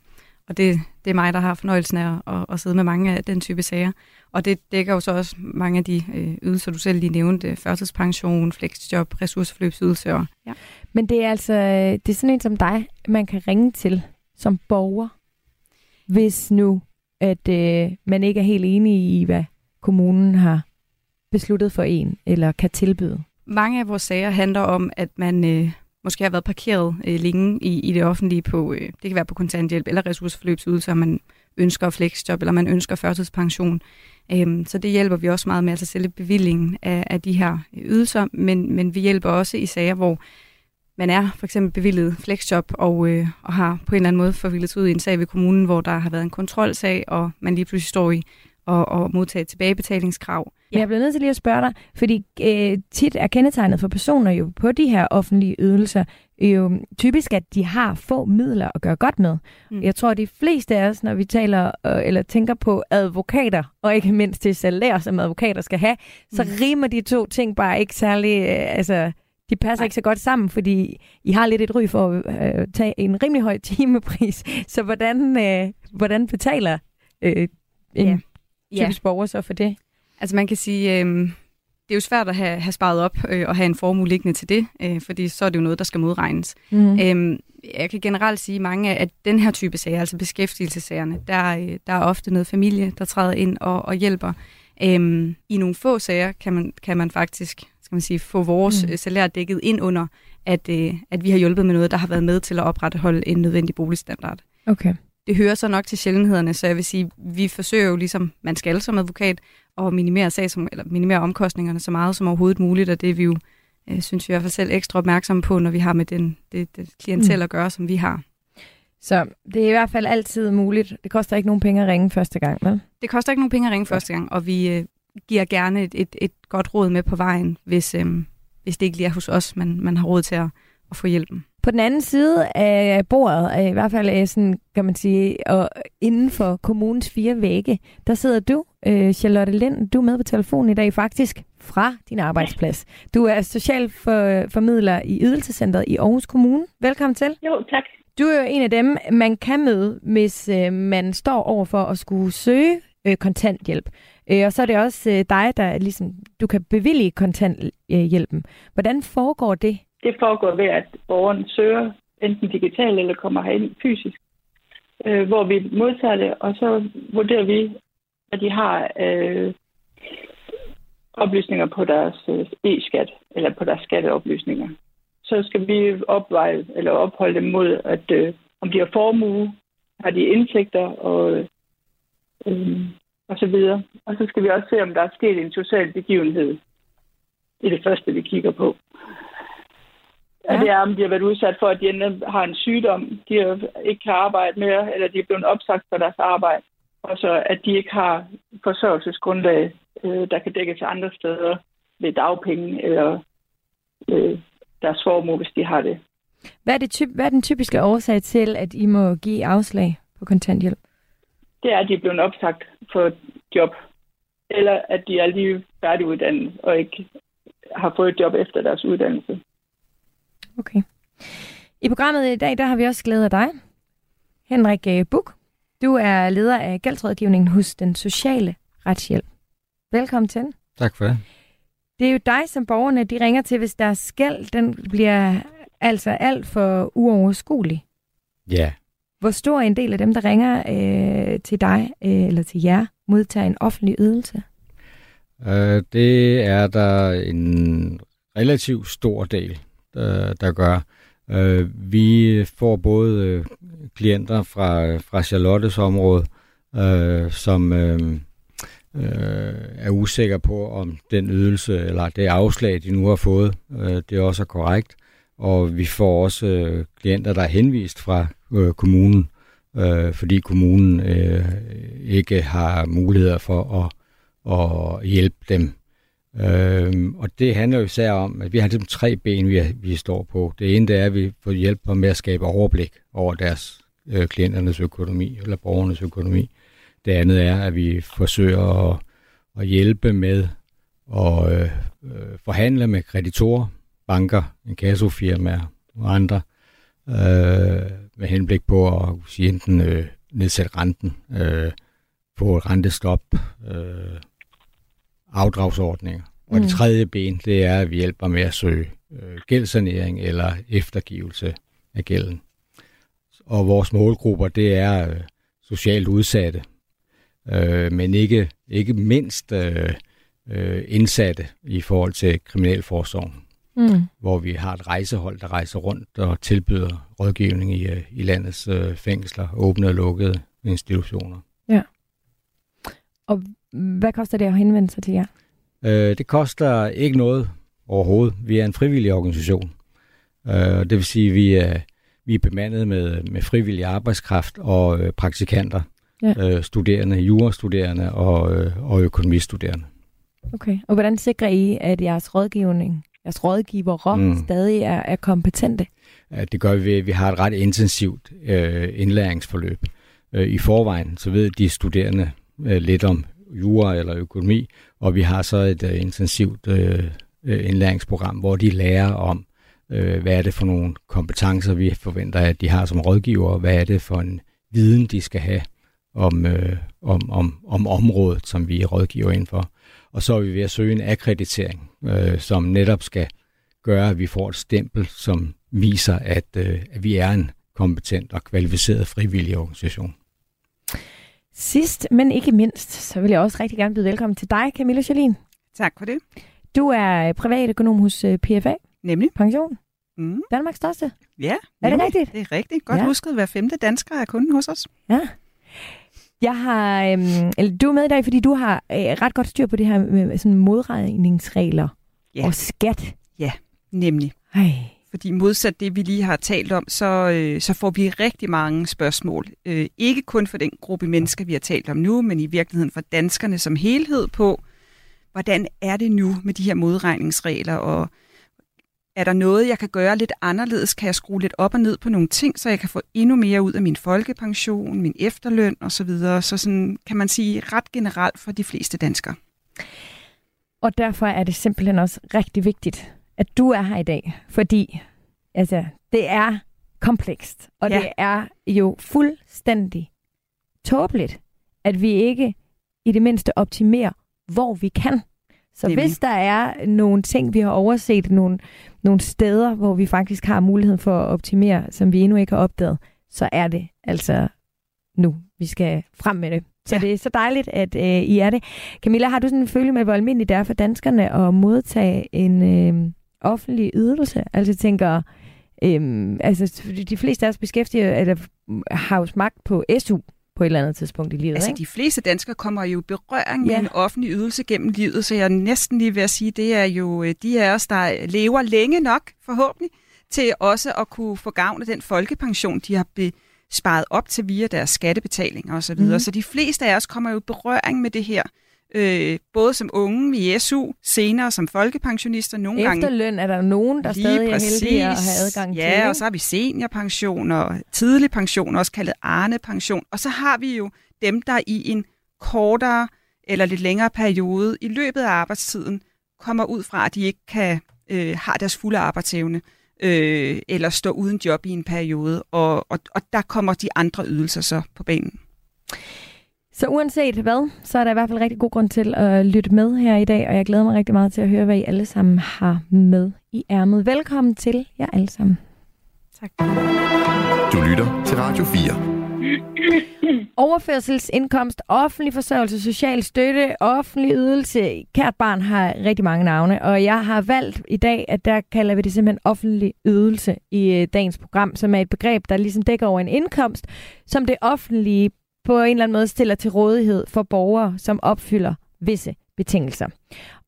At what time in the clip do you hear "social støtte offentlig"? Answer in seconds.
542.81-544.35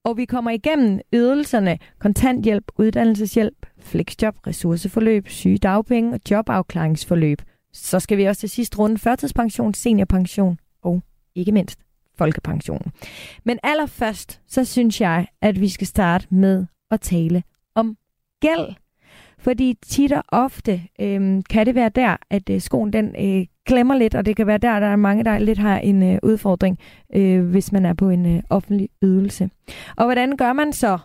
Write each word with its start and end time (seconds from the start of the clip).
Og 0.04 0.18
vi 0.18 0.26
kommer 0.26 0.52
igennem 0.52 1.00
ydelserne 1.14 1.78
kontanthjælp, 2.00 2.72
uddannelseshjælp, 2.78 3.66
fleksjob, 3.80 4.48
ressourceforløb, 4.48 5.28
sygedagpenge 5.28 6.14
og 6.14 6.20
jobafklaringsforløb. 6.32 7.42
Så 7.74 8.00
skal 8.00 8.18
vi 8.18 8.26
også 8.26 8.40
til 8.40 8.50
sidst 8.50 8.80
runde 8.80 8.98
førtidspension, 8.98 9.74
seniorpension 9.74 10.60
og 10.82 11.02
ikke 11.36 11.52
mindst 11.52 11.80
folkepension. 12.18 12.92
Men 13.44 13.60
allerførst, 13.64 14.42
så 14.48 14.66
synes 14.66 15.02
jeg, 15.02 15.28
at 15.42 15.62
vi 15.62 15.70
skal 15.70 15.88
starte 15.88 16.28
med 16.30 16.66
at 16.92 17.02
tale 17.02 17.44
om 17.76 17.98
gæld. 18.40 18.76
Fordi 19.40 19.78
tit 19.82 20.12
og 20.12 20.24
ofte 20.28 20.82
øh, 21.00 21.44
kan 21.50 21.66
det 21.66 21.76
være 21.76 21.90
der, 21.90 22.18
at 22.30 22.50
øh, 22.50 22.62
skoen 22.62 22.94
den 22.94 23.16
øh, 23.20 23.46
klemmer 23.66 23.96
lidt, 23.96 24.16
og 24.16 24.26
det 24.26 24.36
kan 24.36 24.48
være 24.48 24.58
der, 24.58 24.80
der 24.80 24.88
er 24.88 24.96
mange, 24.96 25.24
der 25.24 25.38
lidt 25.38 25.58
har 25.58 25.78
en 25.78 26.04
øh, 26.04 26.20
udfordring, 26.24 26.80
øh, 27.16 27.50
hvis 27.50 27.72
man 27.72 27.86
er 27.86 27.94
på 27.94 28.10
en 28.10 28.36
øh, 28.36 28.44
offentlig 28.50 28.90
ydelse. 29.04 29.50
Og 29.98 30.06
hvordan 30.06 30.38
gør 30.38 30.54
man 30.54 30.74
så, 30.74 30.98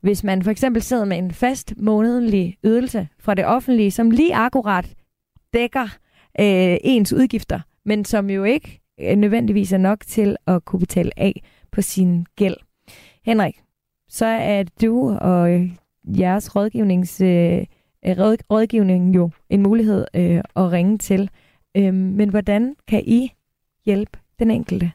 hvis 0.00 0.24
man 0.24 0.42
for 0.42 0.50
eksempel 0.50 0.82
sidder 0.82 1.04
med 1.04 1.18
en 1.18 1.30
fast 1.30 1.74
månedlig 1.76 2.56
ydelse 2.64 3.08
fra 3.18 3.34
det 3.34 3.46
offentlige, 3.46 3.90
som 3.90 4.10
lige 4.10 4.34
akkurat 4.34 4.94
dækker 5.52 5.84
øh, 6.40 6.76
ens 6.84 7.12
udgifter, 7.12 7.60
men 7.84 8.04
som 8.04 8.30
jo 8.30 8.44
ikke 8.44 8.80
øh, 9.00 9.16
nødvendigvis 9.16 9.72
er 9.72 9.78
nok 9.78 10.00
til 10.06 10.36
at 10.46 10.64
kunne 10.64 10.80
betale 10.80 11.10
af 11.16 11.42
på 11.72 11.82
sin 11.82 12.26
gæld. 12.36 12.56
Henrik, 13.24 13.60
så 14.08 14.26
er 14.26 14.64
du 14.82 15.10
og 15.20 15.52
øh, 15.52 15.70
jeres 16.04 16.56
rådgivnings, 16.56 17.20
øh, 17.20 17.62
råd, 18.04 18.36
rådgivning 18.50 19.14
jo 19.14 19.30
en 19.50 19.62
mulighed 19.62 20.06
øh, 20.14 20.40
at 20.56 20.72
ringe 20.72 20.98
til. 20.98 21.30
Øh, 21.76 21.94
men 21.94 22.28
hvordan 22.28 22.76
kan 22.88 23.02
I 23.06 23.32
hjælpe 23.84 24.18
den 24.38 24.50
enkelte? 24.50 24.92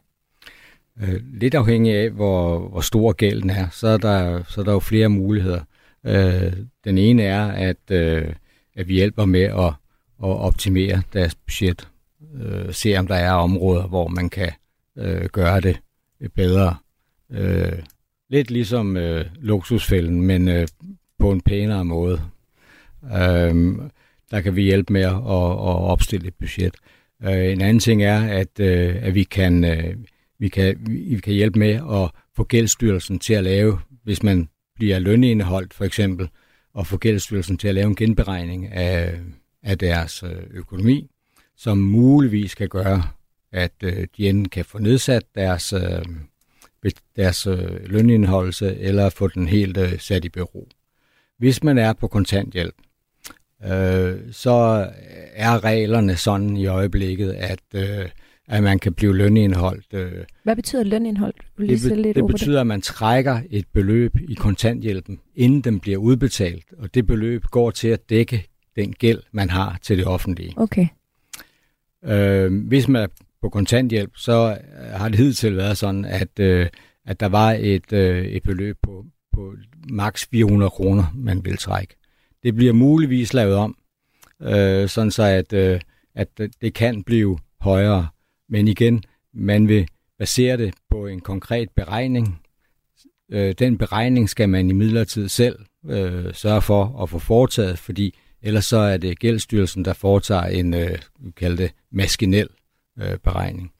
Øh, 1.01 1.21
lidt 1.33 1.55
afhængig 1.55 1.95
af, 1.95 2.09
hvor, 2.09 2.59
hvor 2.69 2.81
stor 2.81 3.13
gælden 3.13 3.49
er, 3.49 3.69
så 3.69 3.87
er 3.87 3.97
der, 3.97 4.43
så 4.43 4.61
er 4.61 4.65
der 4.65 4.73
jo 4.73 4.79
flere 4.79 5.09
muligheder. 5.09 5.61
Øh, 6.03 6.53
den 6.83 6.97
ene 6.97 7.23
er, 7.23 7.47
at, 7.47 7.91
øh, 7.91 8.33
at 8.75 8.87
vi 8.87 8.93
hjælper 8.93 9.25
med 9.25 9.41
at, 9.43 9.73
at 10.23 10.37
optimere 10.39 11.01
deres 11.13 11.35
budget. 11.35 11.87
Øh, 12.35 12.73
se 12.73 12.95
om 12.97 13.07
der 13.07 13.15
er 13.15 13.31
områder, 13.31 13.87
hvor 13.87 14.07
man 14.07 14.29
kan 14.29 14.51
øh, 14.97 15.25
gøre 15.25 15.61
det 15.61 15.79
bedre. 16.35 16.75
Øh, 17.31 17.79
lidt 18.29 18.51
ligesom 18.51 18.97
øh, 18.97 19.25
luksusfælden, 19.39 20.21
men 20.21 20.47
øh, 20.47 20.67
på 21.19 21.31
en 21.31 21.41
pænere 21.41 21.85
måde. 21.85 22.21
Øh, 23.03 23.75
der 24.31 24.41
kan 24.41 24.55
vi 24.55 24.61
hjælpe 24.61 24.93
med 24.93 25.01
at, 25.01 25.11
at 25.11 25.77
opstille 25.91 26.27
et 26.27 26.35
budget. 26.35 26.75
Øh, 27.23 27.51
en 27.51 27.61
anden 27.61 27.79
ting 27.79 28.03
er, 28.03 28.27
at, 28.27 28.59
øh, 28.59 28.95
at 29.01 29.15
vi 29.15 29.23
kan... 29.23 29.63
Øh, 29.63 29.95
vi 30.39 30.49
kan, 30.49 30.77
vi 30.89 31.19
kan 31.23 31.33
hjælpe 31.33 31.59
med 31.59 31.73
at 31.91 32.11
få 32.35 32.43
gældsstyrelsen 32.43 33.19
til 33.19 33.33
at 33.33 33.43
lave, 33.43 33.79
hvis 34.03 34.23
man 34.23 34.49
bliver 34.75 34.99
lønindeholdt 34.99 35.73
for 35.73 35.85
eksempel, 35.85 36.29
og 36.73 36.87
få 36.87 36.97
gældsstyrelsen 36.97 37.57
til 37.57 37.67
at 37.67 37.75
lave 37.75 37.87
en 37.87 37.95
genberegning 37.95 38.67
af, 38.67 39.19
af 39.63 39.77
deres 39.77 40.23
øh, 40.23 40.43
økonomi, 40.49 41.09
som 41.55 41.77
muligvis 41.77 42.55
kan 42.55 42.69
gøre, 42.69 43.03
at 43.51 43.73
øh, 43.83 44.07
de 44.17 44.29
enten 44.29 44.49
kan 44.49 44.65
få 44.65 44.79
nedsat 44.79 45.23
deres, 45.35 45.73
øh, 45.73 46.05
deres 47.15 47.47
lønindeholdelse, 47.85 48.77
eller 48.77 49.09
få 49.09 49.27
den 49.27 49.47
helt 49.47 50.01
sat 50.01 50.25
i 50.25 50.29
bero. 50.29 50.67
Hvis 51.37 51.63
man 51.63 51.77
er 51.77 51.93
på 51.93 52.07
kontanthjælp, 52.07 52.75
så 54.31 54.87
er 55.33 55.63
reglerne 55.63 56.15
sådan 56.15 56.57
i 56.57 56.65
øjeblikket, 56.65 57.31
at 57.31 57.59
at 58.47 58.63
man 58.63 58.79
kan 58.79 58.93
blive 58.93 59.17
lønindholdt. 59.17 59.93
Øh. 59.93 60.23
Hvad 60.43 60.55
betyder 60.55 60.83
lønindhold? 60.83 61.33
Vil 61.57 61.69
det, 61.69 61.89
be- 61.89 62.01
lidt 62.01 62.15
det 62.15 62.27
betyder, 62.27 62.51
det? 62.51 62.59
at 62.59 62.67
man 62.67 62.81
trækker 62.81 63.41
et 63.49 63.65
beløb 63.73 64.17
i 64.29 64.33
kontanthjælpen, 64.33 65.19
inden 65.35 65.61
den 65.61 65.79
bliver 65.79 65.97
udbetalt, 65.97 66.65
og 66.77 66.93
det 66.93 67.07
beløb 67.07 67.43
går 67.43 67.71
til 67.71 67.87
at 67.87 68.09
dække 68.09 68.47
den 68.75 68.93
gæld, 68.93 69.19
man 69.31 69.49
har 69.49 69.79
til 69.81 69.97
det 69.97 70.05
offentlige. 70.05 70.53
Okay. 70.57 70.87
Øh, 72.05 72.67
hvis 72.67 72.87
man 72.87 73.01
er 73.01 73.07
på 73.41 73.49
kontanthjælp, 73.49 74.11
så 74.15 74.57
har 74.93 75.09
det 75.09 75.19
hidtil 75.19 75.57
været 75.57 75.77
sådan, 75.77 76.05
at, 76.05 76.39
øh, 76.39 76.67
at 77.05 77.19
der 77.19 77.27
var 77.29 77.51
et, 77.59 77.93
øh, 77.93 78.25
et 78.25 78.43
beløb 78.43 78.77
på, 78.83 79.05
på 79.33 79.53
maks 79.89 80.27
400 80.31 80.69
kroner, 80.69 81.03
man 81.15 81.45
vil 81.45 81.57
trække. 81.57 81.95
Det 82.43 82.55
bliver 82.55 82.73
muligvis 82.73 83.33
lavet 83.33 83.55
om, 83.55 83.77
øh, 84.41 84.89
sådan 84.89 85.11
så 85.11 85.23
at, 85.23 85.53
øh, 85.53 85.79
at 86.15 86.27
det 86.61 86.73
kan 86.73 87.03
blive 87.03 87.37
højere. 87.61 88.07
Men 88.49 88.67
igen, 88.67 89.03
man 89.33 89.67
vil 89.67 89.87
basere 90.19 90.57
det 90.57 90.73
på 90.89 91.07
en 91.07 91.19
konkret 91.19 91.69
beregning. 91.69 92.41
Øh, 93.31 93.55
den 93.59 93.77
beregning 93.77 94.29
skal 94.29 94.49
man 94.49 94.69
i 94.69 94.73
midlertid 94.73 95.29
selv 95.29 95.59
øh, 95.89 96.33
sørge 96.33 96.61
for 96.61 97.03
at 97.03 97.09
få 97.09 97.19
foretaget, 97.19 97.79
fordi 97.79 98.15
ellers 98.41 98.65
så 98.65 98.77
er 98.77 98.97
det 98.97 99.19
gældsstyrelsen, 99.19 99.85
der 99.85 99.93
foretager 99.93 100.43
en, 100.43 100.73
øh, 100.73 100.97
vi 101.19 101.57
det, 101.57 101.71
maskinel 101.91 102.49
øh, 102.99 103.17
beregning. 103.17 103.71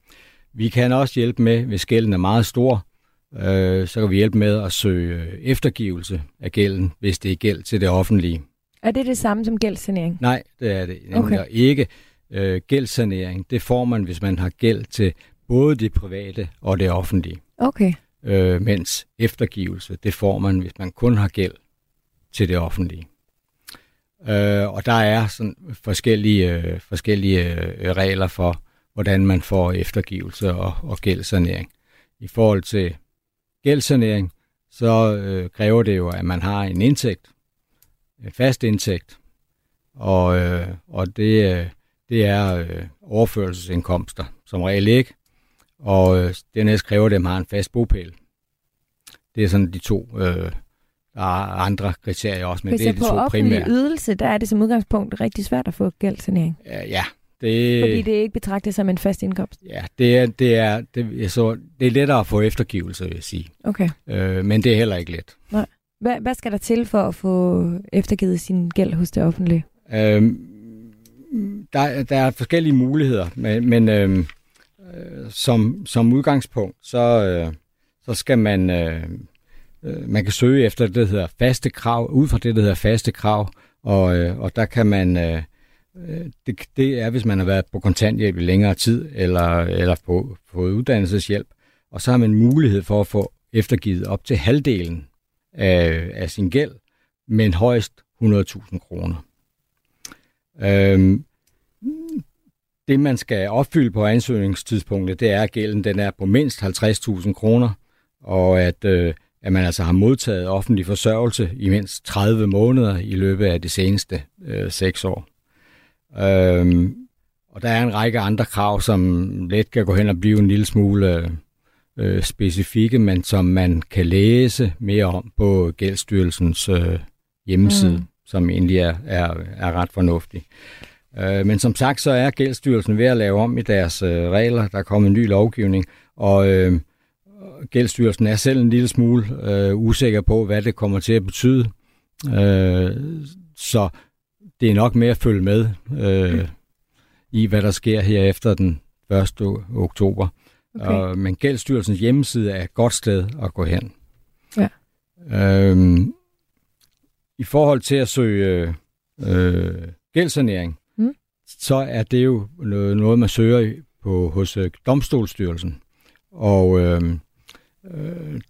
Vi 0.54 0.68
kan 0.68 0.92
også 0.92 1.20
hjælpe 1.20 1.42
med, 1.42 1.64
hvis 1.64 1.86
gælden 1.86 2.12
er 2.12 2.16
meget 2.16 2.46
stor, 2.46 2.86
øh, 3.34 3.88
så 3.88 4.00
kan 4.00 4.10
vi 4.10 4.16
hjælpe 4.16 4.38
med 4.38 4.62
at 4.62 4.72
søge 4.72 5.40
eftergivelse 5.42 6.22
af 6.40 6.52
gælden, 6.52 6.92
hvis 6.98 7.18
det 7.18 7.32
er 7.32 7.36
gæld 7.36 7.62
til 7.62 7.80
det 7.80 7.88
offentlige. 7.88 8.42
Er 8.82 8.90
det 8.90 9.06
det 9.06 9.18
samme 9.18 9.44
som 9.44 9.58
gældssanering? 9.58 10.18
Nej, 10.20 10.42
det 10.60 10.72
er 10.72 10.86
det 10.86 10.98
okay. 11.14 11.44
ikke 11.50 11.86
øh, 12.30 12.60
gældssanering, 12.66 13.50
det 13.50 13.62
får 13.62 13.84
man, 13.84 14.02
hvis 14.02 14.22
man 14.22 14.38
har 14.38 14.48
gæld 14.48 14.84
til 14.84 15.12
både 15.48 15.76
det 15.76 15.92
private 15.92 16.48
og 16.60 16.80
det 16.80 16.90
offentlige. 16.90 17.40
Okay. 17.58 17.92
Øh, 18.24 18.62
mens 18.62 19.06
eftergivelse, 19.18 19.96
det 20.02 20.14
får 20.14 20.38
man, 20.38 20.58
hvis 20.58 20.78
man 20.78 20.90
kun 20.90 21.16
har 21.16 21.28
gæld 21.28 21.54
til 22.32 22.48
det 22.48 22.58
offentlige. 22.58 23.08
Øh, 24.28 24.74
og 24.74 24.86
der 24.86 24.92
er 24.92 25.26
sådan 25.26 25.56
forskellige, 25.82 26.54
øh, 26.54 26.80
forskellige 26.80 27.54
øh, 27.54 27.90
regler 27.90 28.26
for, 28.26 28.62
hvordan 28.94 29.26
man 29.26 29.42
får 29.42 29.72
eftergivelse 29.72 30.54
og, 30.54 30.72
og 30.82 30.98
gældssanering. 30.98 31.70
I 32.20 32.28
forhold 32.28 32.62
til 32.62 32.96
gældssanering, 33.68 34.32
så 34.70 35.16
øh, 35.16 35.50
kræver 35.50 35.82
det 35.82 35.96
jo, 35.96 36.08
at 36.08 36.24
man 36.24 36.42
har 36.42 36.62
en 36.62 36.82
indtægt, 36.82 37.26
en 38.24 38.32
fast 38.32 38.64
indtægt, 38.64 39.18
og, 39.94 40.38
øh, 40.38 40.68
og 40.88 41.16
det, 41.16 41.56
øh, 41.56 41.66
det 42.08 42.26
er 42.26 42.54
øh, 42.54 42.86
overførselsindkomster, 43.02 44.24
som 44.46 44.62
regel 44.62 44.88
ikke. 44.88 45.14
Og 45.78 46.18
øh, 46.18 46.34
dernæst 46.54 46.86
kræver 46.86 47.08
det, 47.08 47.16
at 47.16 47.22
man 47.22 47.32
har 47.32 47.38
en 47.38 47.46
fast 47.46 47.72
bopæl. 47.72 48.12
Det 49.34 49.44
er 49.44 49.48
sådan 49.48 49.70
de 49.72 49.78
to, 49.78 50.08
øh, 50.18 50.52
der 51.14 51.20
er 51.20 51.52
andre 51.66 51.94
kriterier 52.04 52.46
også, 52.46 52.66
men 52.66 52.72
Hvis 52.72 52.80
det 52.80 52.88
er 52.88 52.92
de 52.92 53.00
to 53.00 53.16
på 53.16 53.28
primære. 53.28 53.64
ydelse, 53.68 54.14
der 54.14 54.26
er 54.26 54.38
det 54.38 54.48
som 54.48 54.62
udgangspunkt 54.62 55.20
rigtig 55.20 55.44
svært 55.44 55.68
at 55.68 55.74
få 55.74 55.90
gældsanering. 55.90 56.58
Ja, 56.66 56.86
ja 56.86 57.04
det, 57.40 57.82
Fordi 57.82 58.02
det 58.02 58.16
er 58.16 58.20
ikke 58.22 58.32
betragtet 58.32 58.74
som 58.74 58.88
en 58.88 58.98
fast 58.98 59.22
indkomst. 59.22 59.60
Ja, 59.66 59.84
det 59.98 60.18
er, 60.18 60.26
det 60.26 60.56
er, 60.56 60.82
det, 60.94 61.32
så 61.32 61.56
det 61.80 61.86
er 61.86 61.90
lettere 61.90 62.20
at 62.20 62.26
få 62.26 62.40
eftergivelse, 62.40 63.04
vil 63.04 63.14
jeg 63.14 63.22
sige. 63.22 63.46
Okay. 63.64 63.88
Øh, 64.06 64.44
men 64.44 64.62
det 64.62 64.72
er 64.72 64.76
heller 64.76 64.96
ikke 64.96 65.12
let. 65.12 65.36
Nej. 65.50 65.66
Hvad, 66.00 66.20
hvad 66.20 66.34
skal 66.34 66.52
der 66.52 66.58
til 66.58 66.86
for 66.86 67.02
at 67.02 67.14
få 67.14 67.64
eftergivet 67.92 68.40
sin 68.40 68.68
gæld 68.68 68.94
hos 68.94 69.10
det 69.10 69.22
offentlige? 69.22 69.64
Øhm, 69.92 70.48
der, 71.72 72.02
der 72.02 72.16
er 72.16 72.30
forskellige 72.30 72.72
muligheder, 72.72 73.26
men, 73.34 73.70
men 73.70 73.88
øhm, 73.88 74.26
øh, 74.94 75.30
som, 75.30 75.86
som 75.86 76.12
udgangspunkt, 76.12 76.76
så, 76.82 76.98
øh, 76.98 77.52
så 78.04 78.14
skal 78.14 78.38
man, 78.38 78.70
øh, 78.70 79.02
øh, 79.82 80.08
man 80.08 80.24
kan 80.24 80.32
søge 80.32 80.66
efter 80.66 80.86
det, 80.86 80.94
der 80.94 81.06
hedder 81.06 81.26
faste 81.38 81.70
krav, 81.70 82.10
ud 82.10 82.28
fra 82.28 82.38
det, 82.38 82.56
der 82.56 82.60
hedder 82.60 82.74
faste 82.74 83.12
krav, 83.12 83.50
og, 83.82 84.16
øh, 84.16 84.38
og 84.38 84.56
der 84.56 84.64
kan 84.64 84.86
man, 84.86 85.16
øh 85.16 85.42
Øh, 85.98 86.26
det, 86.46 86.60
det 86.76 87.00
er, 87.00 87.10
hvis 87.10 87.24
man 87.24 87.38
har 87.38 87.46
været 87.46 87.64
på 87.72 87.80
kontanthjælp 87.80 88.36
i 88.36 88.40
længere 88.40 88.74
tid, 88.74 89.08
eller, 89.14 89.48
eller 89.58 89.96
på, 90.06 90.36
på 90.52 90.60
uddannelseshjælp, 90.60 91.48
og 91.90 92.00
så 92.00 92.10
har 92.10 92.18
man 92.18 92.34
mulighed 92.34 92.82
for 92.82 93.00
at 93.00 93.06
få 93.06 93.32
eftergivet 93.52 94.06
op 94.06 94.24
til 94.24 94.36
halvdelen 94.36 95.06
af, 95.52 96.10
af 96.14 96.30
sin 96.30 96.50
gæld, 96.50 96.72
men 97.28 97.54
højst 97.54 97.92
100.000 98.22 98.78
kroner. 98.78 99.24
Øhm, 100.60 101.24
det, 102.88 103.00
man 103.00 103.16
skal 103.16 103.48
opfylde 103.48 103.90
på 103.90 104.06
ansøgningstidspunktet, 104.06 105.20
det 105.20 105.30
er, 105.30 105.42
at 105.42 105.52
gælden 105.52 105.84
den 105.84 105.98
er 105.98 106.10
på 106.18 106.26
mindst 106.26 106.62
50.000 106.62 107.32
kroner, 107.32 107.70
og 108.22 108.62
at, 108.62 108.84
øh, 108.84 109.14
at 109.42 109.52
man 109.52 109.64
altså 109.64 109.82
har 109.82 109.92
modtaget 109.92 110.48
offentlig 110.48 110.86
forsørgelse 110.86 111.50
i 111.56 111.68
mindst 111.68 112.04
30 112.04 112.46
måneder 112.46 112.98
i 112.98 113.10
løbet 113.10 113.46
af 113.46 113.62
de 113.62 113.68
seneste 113.68 114.22
øh, 114.44 114.70
6 114.70 115.04
år. 115.04 115.37
Øhm, 116.20 116.94
og 117.48 117.62
der 117.62 117.68
er 117.68 117.82
en 117.82 117.94
række 117.94 118.20
andre 118.20 118.44
krav, 118.44 118.80
som 118.80 119.30
let 119.50 119.70
kan 119.70 119.86
gå 119.86 119.94
hen 119.94 120.08
og 120.08 120.20
blive 120.20 120.38
en 120.38 120.48
lille 120.48 120.66
smule 120.66 121.16
øh, 121.16 121.30
øh, 121.98 122.22
specifikke, 122.22 122.98
men 122.98 123.24
som 123.24 123.44
man 123.44 123.82
kan 123.90 124.06
læse 124.06 124.72
mere 124.78 125.04
om 125.04 125.32
på 125.36 125.72
Gældsstyrelsens 125.76 126.68
øh, 126.68 126.98
hjemmeside, 127.46 127.96
mm. 127.96 128.04
som 128.26 128.50
egentlig 128.50 128.78
er, 128.78 128.94
er, 129.06 129.34
er 129.56 129.72
ret 129.72 129.92
fornuftig. 129.92 130.46
Øh, 131.18 131.46
men 131.46 131.58
som 131.58 131.74
sagt, 131.74 132.00
så 132.00 132.10
er 132.10 132.30
Gældsstyrelsen 132.30 132.98
ved 132.98 133.06
at 133.06 133.16
lave 133.16 133.40
om 133.40 133.58
i 133.58 133.62
deres 133.62 134.02
øh, 134.02 134.30
regler. 134.30 134.68
Der 134.68 134.78
er 134.78 134.82
kommet 134.82 135.08
en 135.08 135.14
ny 135.14 135.28
lovgivning, 135.28 135.84
og 136.16 136.48
øh, 136.48 136.80
Gældsstyrelsen 137.70 138.26
er 138.26 138.36
selv 138.36 138.60
en 138.60 138.70
lille 138.70 138.88
smule 138.88 139.26
øh, 139.42 139.76
usikker 139.76 140.20
på, 140.20 140.44
hvad 140.44 140.62
det 140.62 140.76
kommer 140.76 141.00
til 141.00 141.12
at 141.12 141.26
betyde. 141.26 141.70
Øh, 142.34 142.90
så 143.56 143.88
det 144.60 144.70
er 144.70 144.74
nok 144.74 144.94
med 144.94 145.08
at 145.08 145.16
følge 145.16 145.42
med 145.42 145.68
øh, 145.98 146.34
mm. 146.34 146.46
i, 147.32 147.46
hvad 147.46 147.62
der 147.62 147.70
sker 147.70 148.00
her 148.00 148.22
efter 148.22 148.54
den 148.54 148.80
1. 149.10 149.40
oktober. 149.76 150.28
Okay. 150.74 150.86
Og, 150.86 151.18
men 151.18 151.36
Gældsstyrelsens 151.36 152.00
hjemmeside 152.00 152.50
er 152.50 152.64
et 152.64 152.74
godt 152.74 152.94
sted 152.94 153.28
at 153.42 153.54
gå 153.54 153.64
hen. 153.64 153.92
Ja. 154.56 154.68
Øhm, 155.30 156.14
I 157.38 157.44
forhold 157.44 157.80
til 157.80 157.96
at 157.96 158.08
søge 158.08 158.74
øh, 159.20 159.88
gældsanering, 160.14 160.78
mm. 160.96 161.14
så 161.46 161.74
er 161.74 162.02
det 162.02 162.24
jo 162.24 162.48
noget, 162.58 162.96
noget 162.96 163.18
man 163.18 163.28
søger 163.28 163.72
på 164.02 164.28
hos 164.28 164.56
øh, 164.56 164.70
Domstolsstyrelsen. 164.86 165.82
Og 166.32 166.80
øh, 166.80 167.02
øh, 167.90 168.40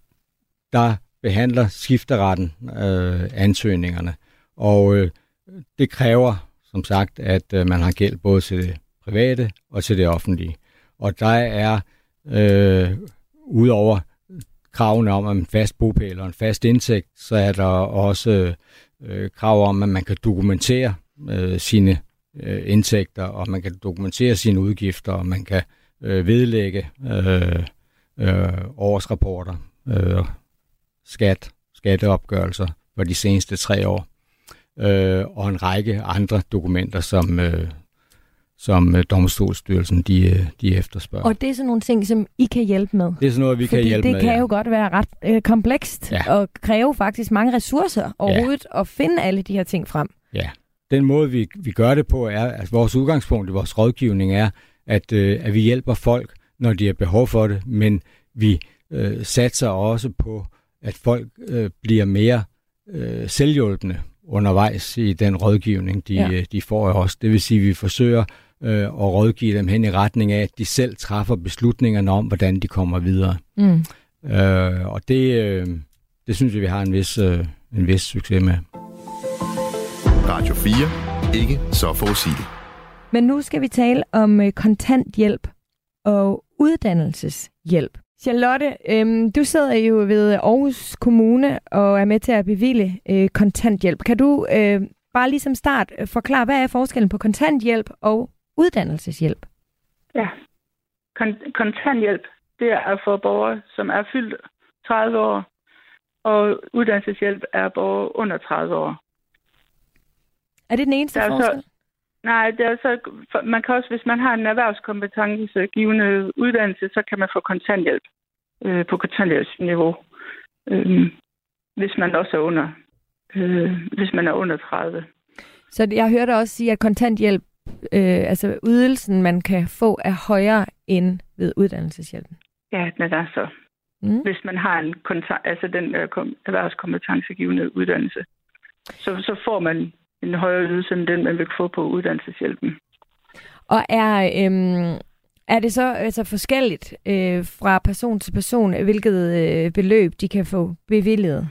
der 0.73 0.95
behandler 1.21 1.67
skifteretten 1.67 2.53
øh, 2.63 3.29
ansøgningerne. 3.33 4.15
Og 4.57 4.95
øh, 4.95 5.09
det 5.77 5.89
kræver, 5.89 6.49
som 6.63 6.83
sagt, 6.83 7.19
at 7.19 7.53
øh, 7.53 7.67
man 7.67 7.81
har 7.81 7.91
gæld 7.91 8.17
både 8.17 8.41
til 8.41 8.67
det 8.67 8.77
private 9.03 9.51
og 9.71 9.83
til 9.83 9.97
det 9.97 10.07
offentlige. 10.07 10.55
Og 10.99 11.19
der 11.19 11.27
er 11.27 11.79
Øh, 12.27 12.97
Udover 13.45 13.99
kravene 14.71 15.11
om 15.11 15.37
en 15.37 15.45
fast 15.45 15.77
bopæl 15.77 16.19
og 16.19 16.27
en 16.27 16.33
fast 16.33 16.65
indtægt, 16.65 17.07
så 17.15 17.35
er 17.35 17.51
der 17.51 17.63
også 17.63 18.55
øh, 19.03 19.29
krav 19.29 19.67
om, 19.67 19.83
at 19.83 19.89
man 19.89 20.03
kan 20.03 20.17
dokumentere 20.23 20.95
øh, 21.29 21.59
sine 21.59 21.99
øh, 22.43 22.61
indtægter, 22.65 23.23
og 23.23 23.49
man 23.49 23.61
kan 23.61 23.77
dokumentere 23.83 24.35
sine 24.35 24.59
udgifter, 24.59 25.11
og 25.11 25.25
man 25.25 25.45
kan 25.45 25.61
øh, 26.03 26.27
vedlægge 26.27 26.89
øh, 27.05 27.63
øh, 28.17 28.53
årsrapporter, 28.77 29.55
øh, 29.87 30.25
skat, 31.05 31.51
skatteopgørelser 31.73 32.67
for 32.95 33.03
de 33.03 33.15
seneste 33.15 33.57
tre 33.57 33.87
år, 33.87 34.07
øh, 34.79 35.25
og 35.35 35.49
en 35.49 35.63
række 35.63 36.01
andre 36.01 36.41
dokumenter, 36.51 36.99
som, 36.99 37.39
øh, 37.39 37.67
som 38.57 38.95
øh, 38.95 39.03
domstolsstyrelsen 39.09 40.01
de, 40.01 40.29
øh, 40.29 40.45
de 40.61 40.75
efterspørger. 40.75 41.25
Og 41.25 41.41
det 41.41 41.49
er 41.49 41.53
sådan 41.53 41.67
nogle 41.67 41.81
ting, 41.81 42.07
som 42.07 42.27
I 42.37 42.45
kan 42.45 42.63
hjælpe 42.63 42.97
med? 42.97 43.11
Det 43.19 43.27
er 43.27 43.31
sådan 43.31 43.41
noget, 43.41 43.59
vi 43.59 43.67
Fordi 43.67 43.81
kan 43.81 43.87
hjælpe 43.87 44.07
det 44.07 44.13
med, 44.13 44.21
det 44.21 44.27
kan 44.27 44.33
ja. 44.33 44.39
jo 44.39 44.47
godt 44.49 44.71
være 44.71 44.89
ret 44.89 45.09
øh, 45.25 45.41
komplekst 45.41 46.11
ja. 46.11 46.33
og 46.33 46.49
kræve 46.61 46.95
faktisk 46.95 47.31
mange 47.31 47.55
ressourcer 47.55 48.11
overhovedet 48.19 48.65
ja. 48.73 48.79
at 48.79 48.87
finde 48.87 49.21
alle 49.21 49.41
de 49.41 49.53
her 49.53 49.63
ting 49.63 49.87
frem. 49.87 50.09
Ja, 50.33 50.49
den 50.91 51.05
måde 51.05 51.31
vi, 51.31 51.47
vi 51.55 51.71
gør 51.71 51.95
det 51.95 52.07
på 52.07 52.27
er, 52.27 52.45
at 52.45 52.71
vores 52.71 52.95
udgangspunkt 52.95 53.49
i 53.49 53.53
vores 53.53 53.77
rådgivning 53.77 54.35
er, 54.35 54.49
at, 54.87 55.11
øh, 55.11 55.39
at 55.43 55.53
vi 55.53 55.59
hjælper 55.59 55.93
folk, 55.93 56.33
når 56.59 56.73
de 56.73 56.85
har 56.85 56.93
behov 56.93 57.27
for 57.27 57.47
det, 57.47 57.61
men 57.65 58.01
vi 58.35 58.59
øh, 58.91 59.25
satser 59.25 59.67
også 59.67 60.09
på, 60.17 60.45
at 60.81 60.93
folk 60.93 61.27
øh, 61.47 61.69
bliver 61.81 62.05
mere 62.05 62.43
øh, 62.89 63.29
selvhjulpende 63.29 64.01
undervejs 64.29 64.97
i 64.97 65.13
den 65.13 65.35
rådgivning, 65.37 66.07
de, 66.07 66.13
ja. 66.13 66.43
de 66.51 66.61
får 66.61 66.89
af 66.89 66.93
os. 66.93 67.15
Det 67.15 67.31
vil 67.31 67.41
sige, 67.41 67.59
at 67.59 67.67
vi 67.67 67.73
forsøger 67.73 68.23
øh, 68.63 68.93
og 68.93 69.13
rådgive 69.13 69.57
dem 69.57 69.67
hen 69.67 69.85
i 69.85 69.91
retning 69.91 70.31
af, 70.31 70.41
at 70.41 70.49
de 70.57 70.65
selv 70.65 70.95
træffer 70.95 71.35
beslutningerne 71.35 72.11
om, 72.11 72.25
hvordan 72.27 72.59
de 72.59 72.67
kommer 72.67 72.99
videre. 72.99 73.37
Mm. 73.57 73.85
Øh, 74.25 74.87
og 74.87 75.01
det, 75.07 75.41
øh, 75.43 75.67
det 76.27 76.35
synes 76.35 76.53
jeg, 76.53 76.61
vi 76.61 76.67
har 76.67 76.81
en 76.81 76.93
vis, 76.93 77.17
øh, 77.17 77.45
en 77.77 77.87
vis 77.87 78.01
succes 78.01 78.43
med. 78.43 78.57
Radio 80.27 80.53
4. 80.55 80.73
Ikke 81.41 81.59
så 81.71 81.93
forudsigeligt. 81.93 82.47
Men 83.11 83.23
nu 83.23 83.41
skal 83.41 83.61
vi 83.61 83.67
tale 83.67 84.03
om 84.11 84.41
øh, 84.41 84.51
kontanthjælp 84.51 85.47
og 86.05 86.43
uddannelseshjælp. 86.59 87.97
Charlotte, 88.21 88.77
øhm, 88.89 89.31
du 89.31 89.43
sidder 89.43 89.75
jo 89.75 89.95
ved 89.95 90.33
Aarhus 90.33 90.95
Kommune 90.95 91.59
og 91.71 91.99
er 91.99 92.05
med 92.05 92.19
til 92.19 92.31
at 92.31 92.45
bevilge 92.45 93.01
øh, 93.09 93.29
kontanthjælp. 93.29 93.99
Kan 94.05 94.17
du 94.17 94.47
øh, 94.51 94.81
bare 95.13 95.29
ligesom 95.29 95.55
start 95.55 95.91
forklare, 96.13 96.45
hvad 96.45 96.63
er 96.63 96.67
forskellen 96.67 97.09
på 97.09 97.17
kontanthjælp 97.17 97.89
og 98.01 98.29
uddannelseshjælp? 98.57 99.45
Ja, 100.15 100.27
Kon- 101.19 101.51
kontanthjælp, 101.51 102.27
det 102.59 102.71
er 102.71 102.97
for 103.03 103.17
borgere, 103.17 103.61
som 103.75 103.89
er 103.89 104.03
fyldt 104.11 104.35
30 104.87 105.19
år, 105.19 105.43
og 106.23 106.59
uddannelseshjælp 106.73 107.43
er 107.53 107.69
borgere 107.69 108.15
under 108.15 108.37
30 108.37 108.75
år. 108.75 109.03
Er 110.69 110.75
det 110.75 110.85
den 110.85 110.93
eneste 110.93 111.19
forskel? 111.27 111.61
Så, 111.63 111.68
nej, 112.23 112.51
det 112.51 112.65
er 112.65 112.75
så, 112.81 112.99
man 113.43 113.61
kan 113.61 113.75
også, 113.75 113.89
hvis 113.89 114.05
man 114.05 114.19
har 114.19 114.33
en 114.33 114.45
erhvervskompetence 114.45 115.67
givende 115.67 116.31
uddannelse, 116.37 116.89
så 116.93 117.03
kan 117.09 117.19
man 117.19 117.29
få 117.33 117.39
kontanthjælp 117.39 118.03
øh, 118.65 118.85
på 118.85 118.97
kontanthjælpsniveau, 118.97 119.95
øh, 120.69 121.11
hvis 121.75 121.97
man 121.97 122.15
også 122.15 122.37
er 122.37 122.41
under, 122.41 122.67
øh, 123.35 123.71
hvis 123.97 124.13
man 124.13 124.27
er 124.27 124.33
under 124.33 124.57
30. 124.57 125.05
Så 125.71 125.87
jeg 125.91 126.09
hørte 126.09 126.35
også 126.35 126.55
sige, 126.55 126.71
at 126.71 126.79
kontanthjælp 126.79 127.43
øh, 127.93 128.23
altså 128.31 128.59
ydelsen, 128.67 129.23
man 129.23 129.41
kan 129.41 129.67
få, 129.67 129.97
er 130.05 130.27
højere 130.27 130.65
end 130.87 131.19
ved 131.37 131.53
uddannelseshjælpen? 131.57 132.37
Ja, 132.71 132.91
den 132.97 133.13
er 133.13 133.25
så. 133.33 133.47
Mm. 134.01 134.21
Hvis 134.21 134.43
man 134.43 134.57
har 134.57 134.79
en 134.79 134.95
altså 135.43 135.67
den 135.67 135.95
øh, 135.95 136.07
erhvervskompetencegivende 136.45 137.77
uddannelse, 137.77 138.25
så, 138.83 139.15
så 139.21 139.35
får 139.45 139.59
man 139.59 139.93
en 140.23 140.33
højere 140.33 140.67
ydelse 140.69 140.93
end 140.93 141.07
den, 141.07 141.23
man 141.23 141.37
vil 141.37 141.47
få 141.57 141.67
på 141.67 141.83
uddannelseshjælpen. 141.83 142.77
Og 143.67 143.81
er, 143.89 144.13
øhm, 144.39 144.99
er 145.47 145.59
det 145.59 145.73
så 145.73 145.93
altså 145.93 146.23
forskelligt 146.23 146.93
øh, 147.07 147.45
fra 147.59 147.79
person 147.79 148.19
til 148.19 148.31
person, 148.33 148.83
hvilket 148.83 149.17
øh, 149.39 149.71
beløb 149.71 150.11
de 150.21 150.27
kan 150.29 150.45
få 150.45 150.75
bevilget? 150.87 151.47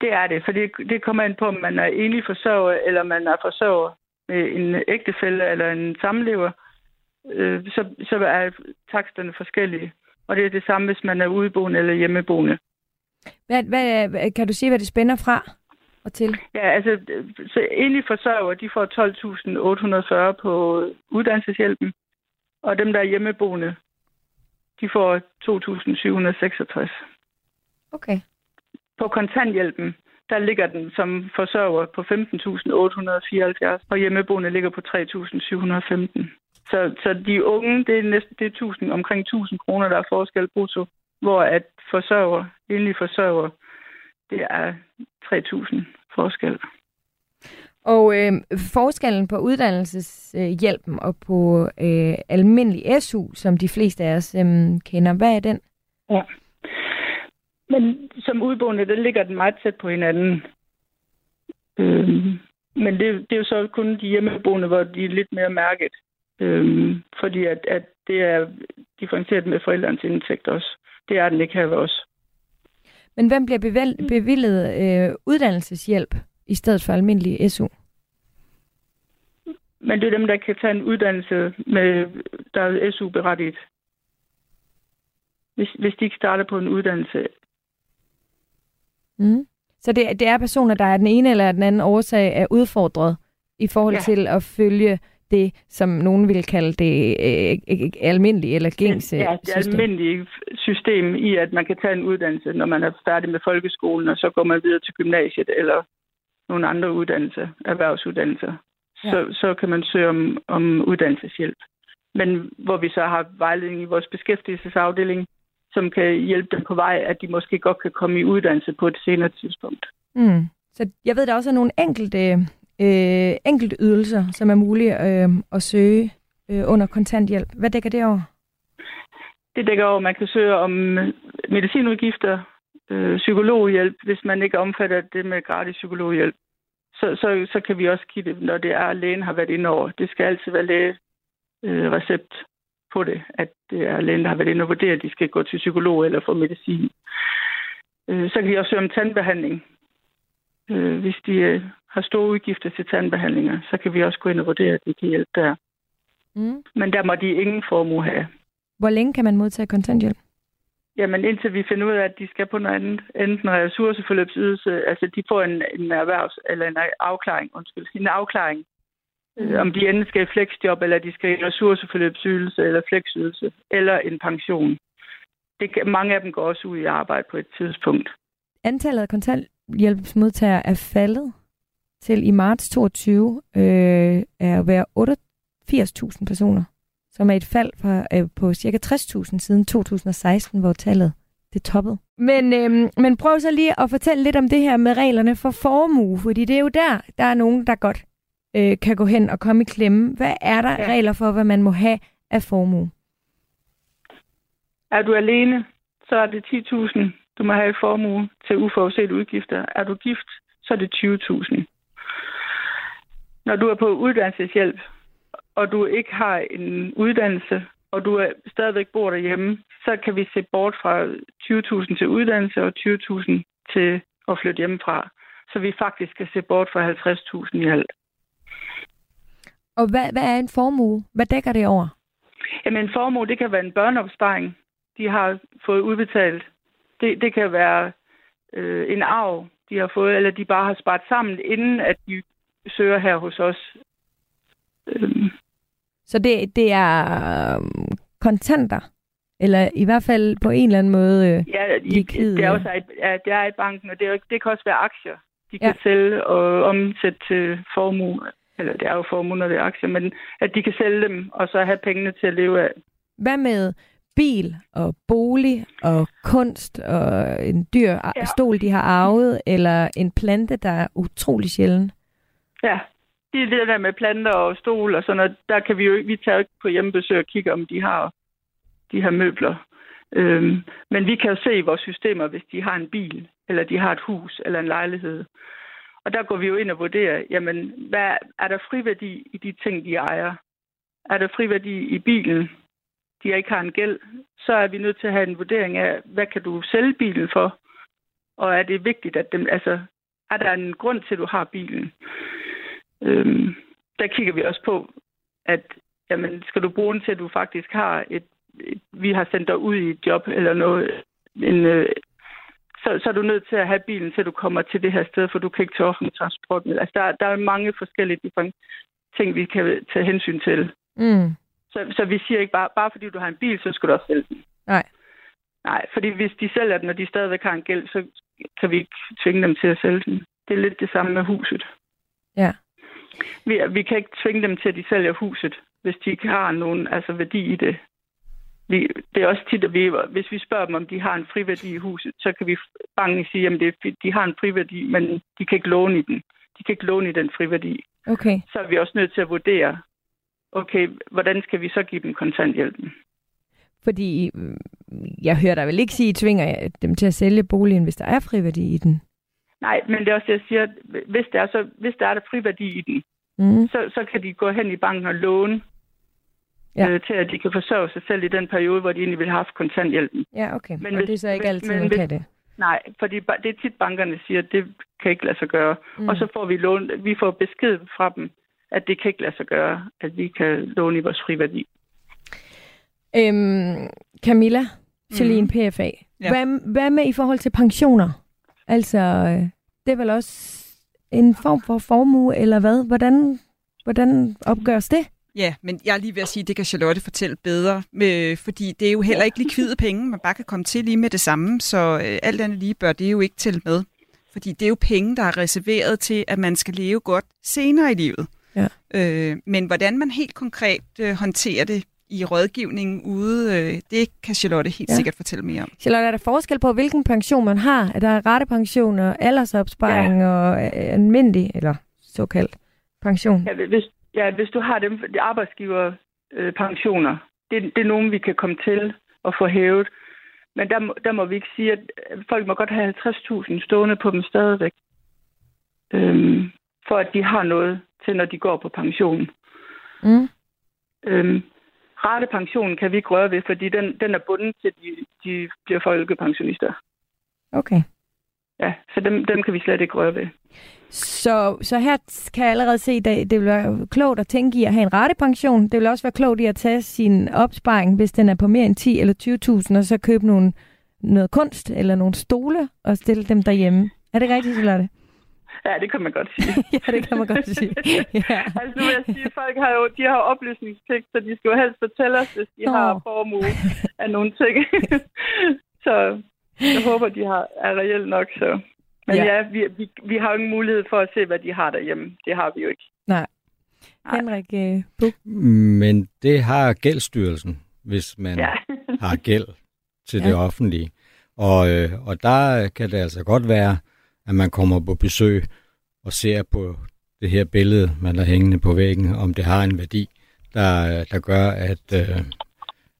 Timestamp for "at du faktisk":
307.12-307.72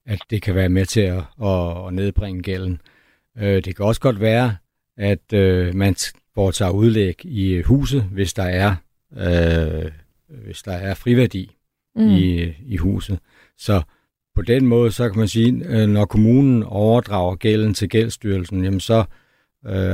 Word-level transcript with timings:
at 0.06 0.18
det 0.30 0.42
kan 0.42 0.54
være 0.54 0.68
med 0.68 0.86
til 0.86 1.00
at, 1.00 1.22
at, 1.42 1.86
at 1.86 1.94
nedbringe 1.94 2.42
gælden. 2.42 2.80
Øh, 3.38 3.64
det 3.64 3.76
kan 3.76 3.84
også 3.84 4.00
godt 4.00 4.20
være, 4.20 4.56
at 4.96 5.32
øh, 5.32 5.74
man 5.74 5.96
foretager 6.34 6.70
udlæg 6.70 7.26
i 7.26 7.62
huset, 7.62 8.02
hvis 8.02 8.32
der 8.32 8.42
er, 8.42 8.74
øh, 9.16 9.90
hvis 10.28 10.62
der 10.62 10.72
er 10.72 10.94
friværdi 10.94 11.56
mm. 11.96 12.10
i, 12.10 12.54
i 12.66 12.76
huset. 12.76 13.18
Så 13.58 13.82
på 14.34 14.42
den 14.42 14.66
måde, 14.66 14.92
så 14.92 15.08
kan 15.08 15.18
man 15.18 15.28
sige, 15.28 15.64
øh, 15.64 15.88
når 15.88 16.04
kommunen 16.04 16.62
overdrager 16.62 17.34
gælden 17.34 17.74
til 17.74 17.88
gældsstyrelsen, 17.88 18.64
jamen 18.64 18.80
så 18.80 18.98
øh, 18.98 19.04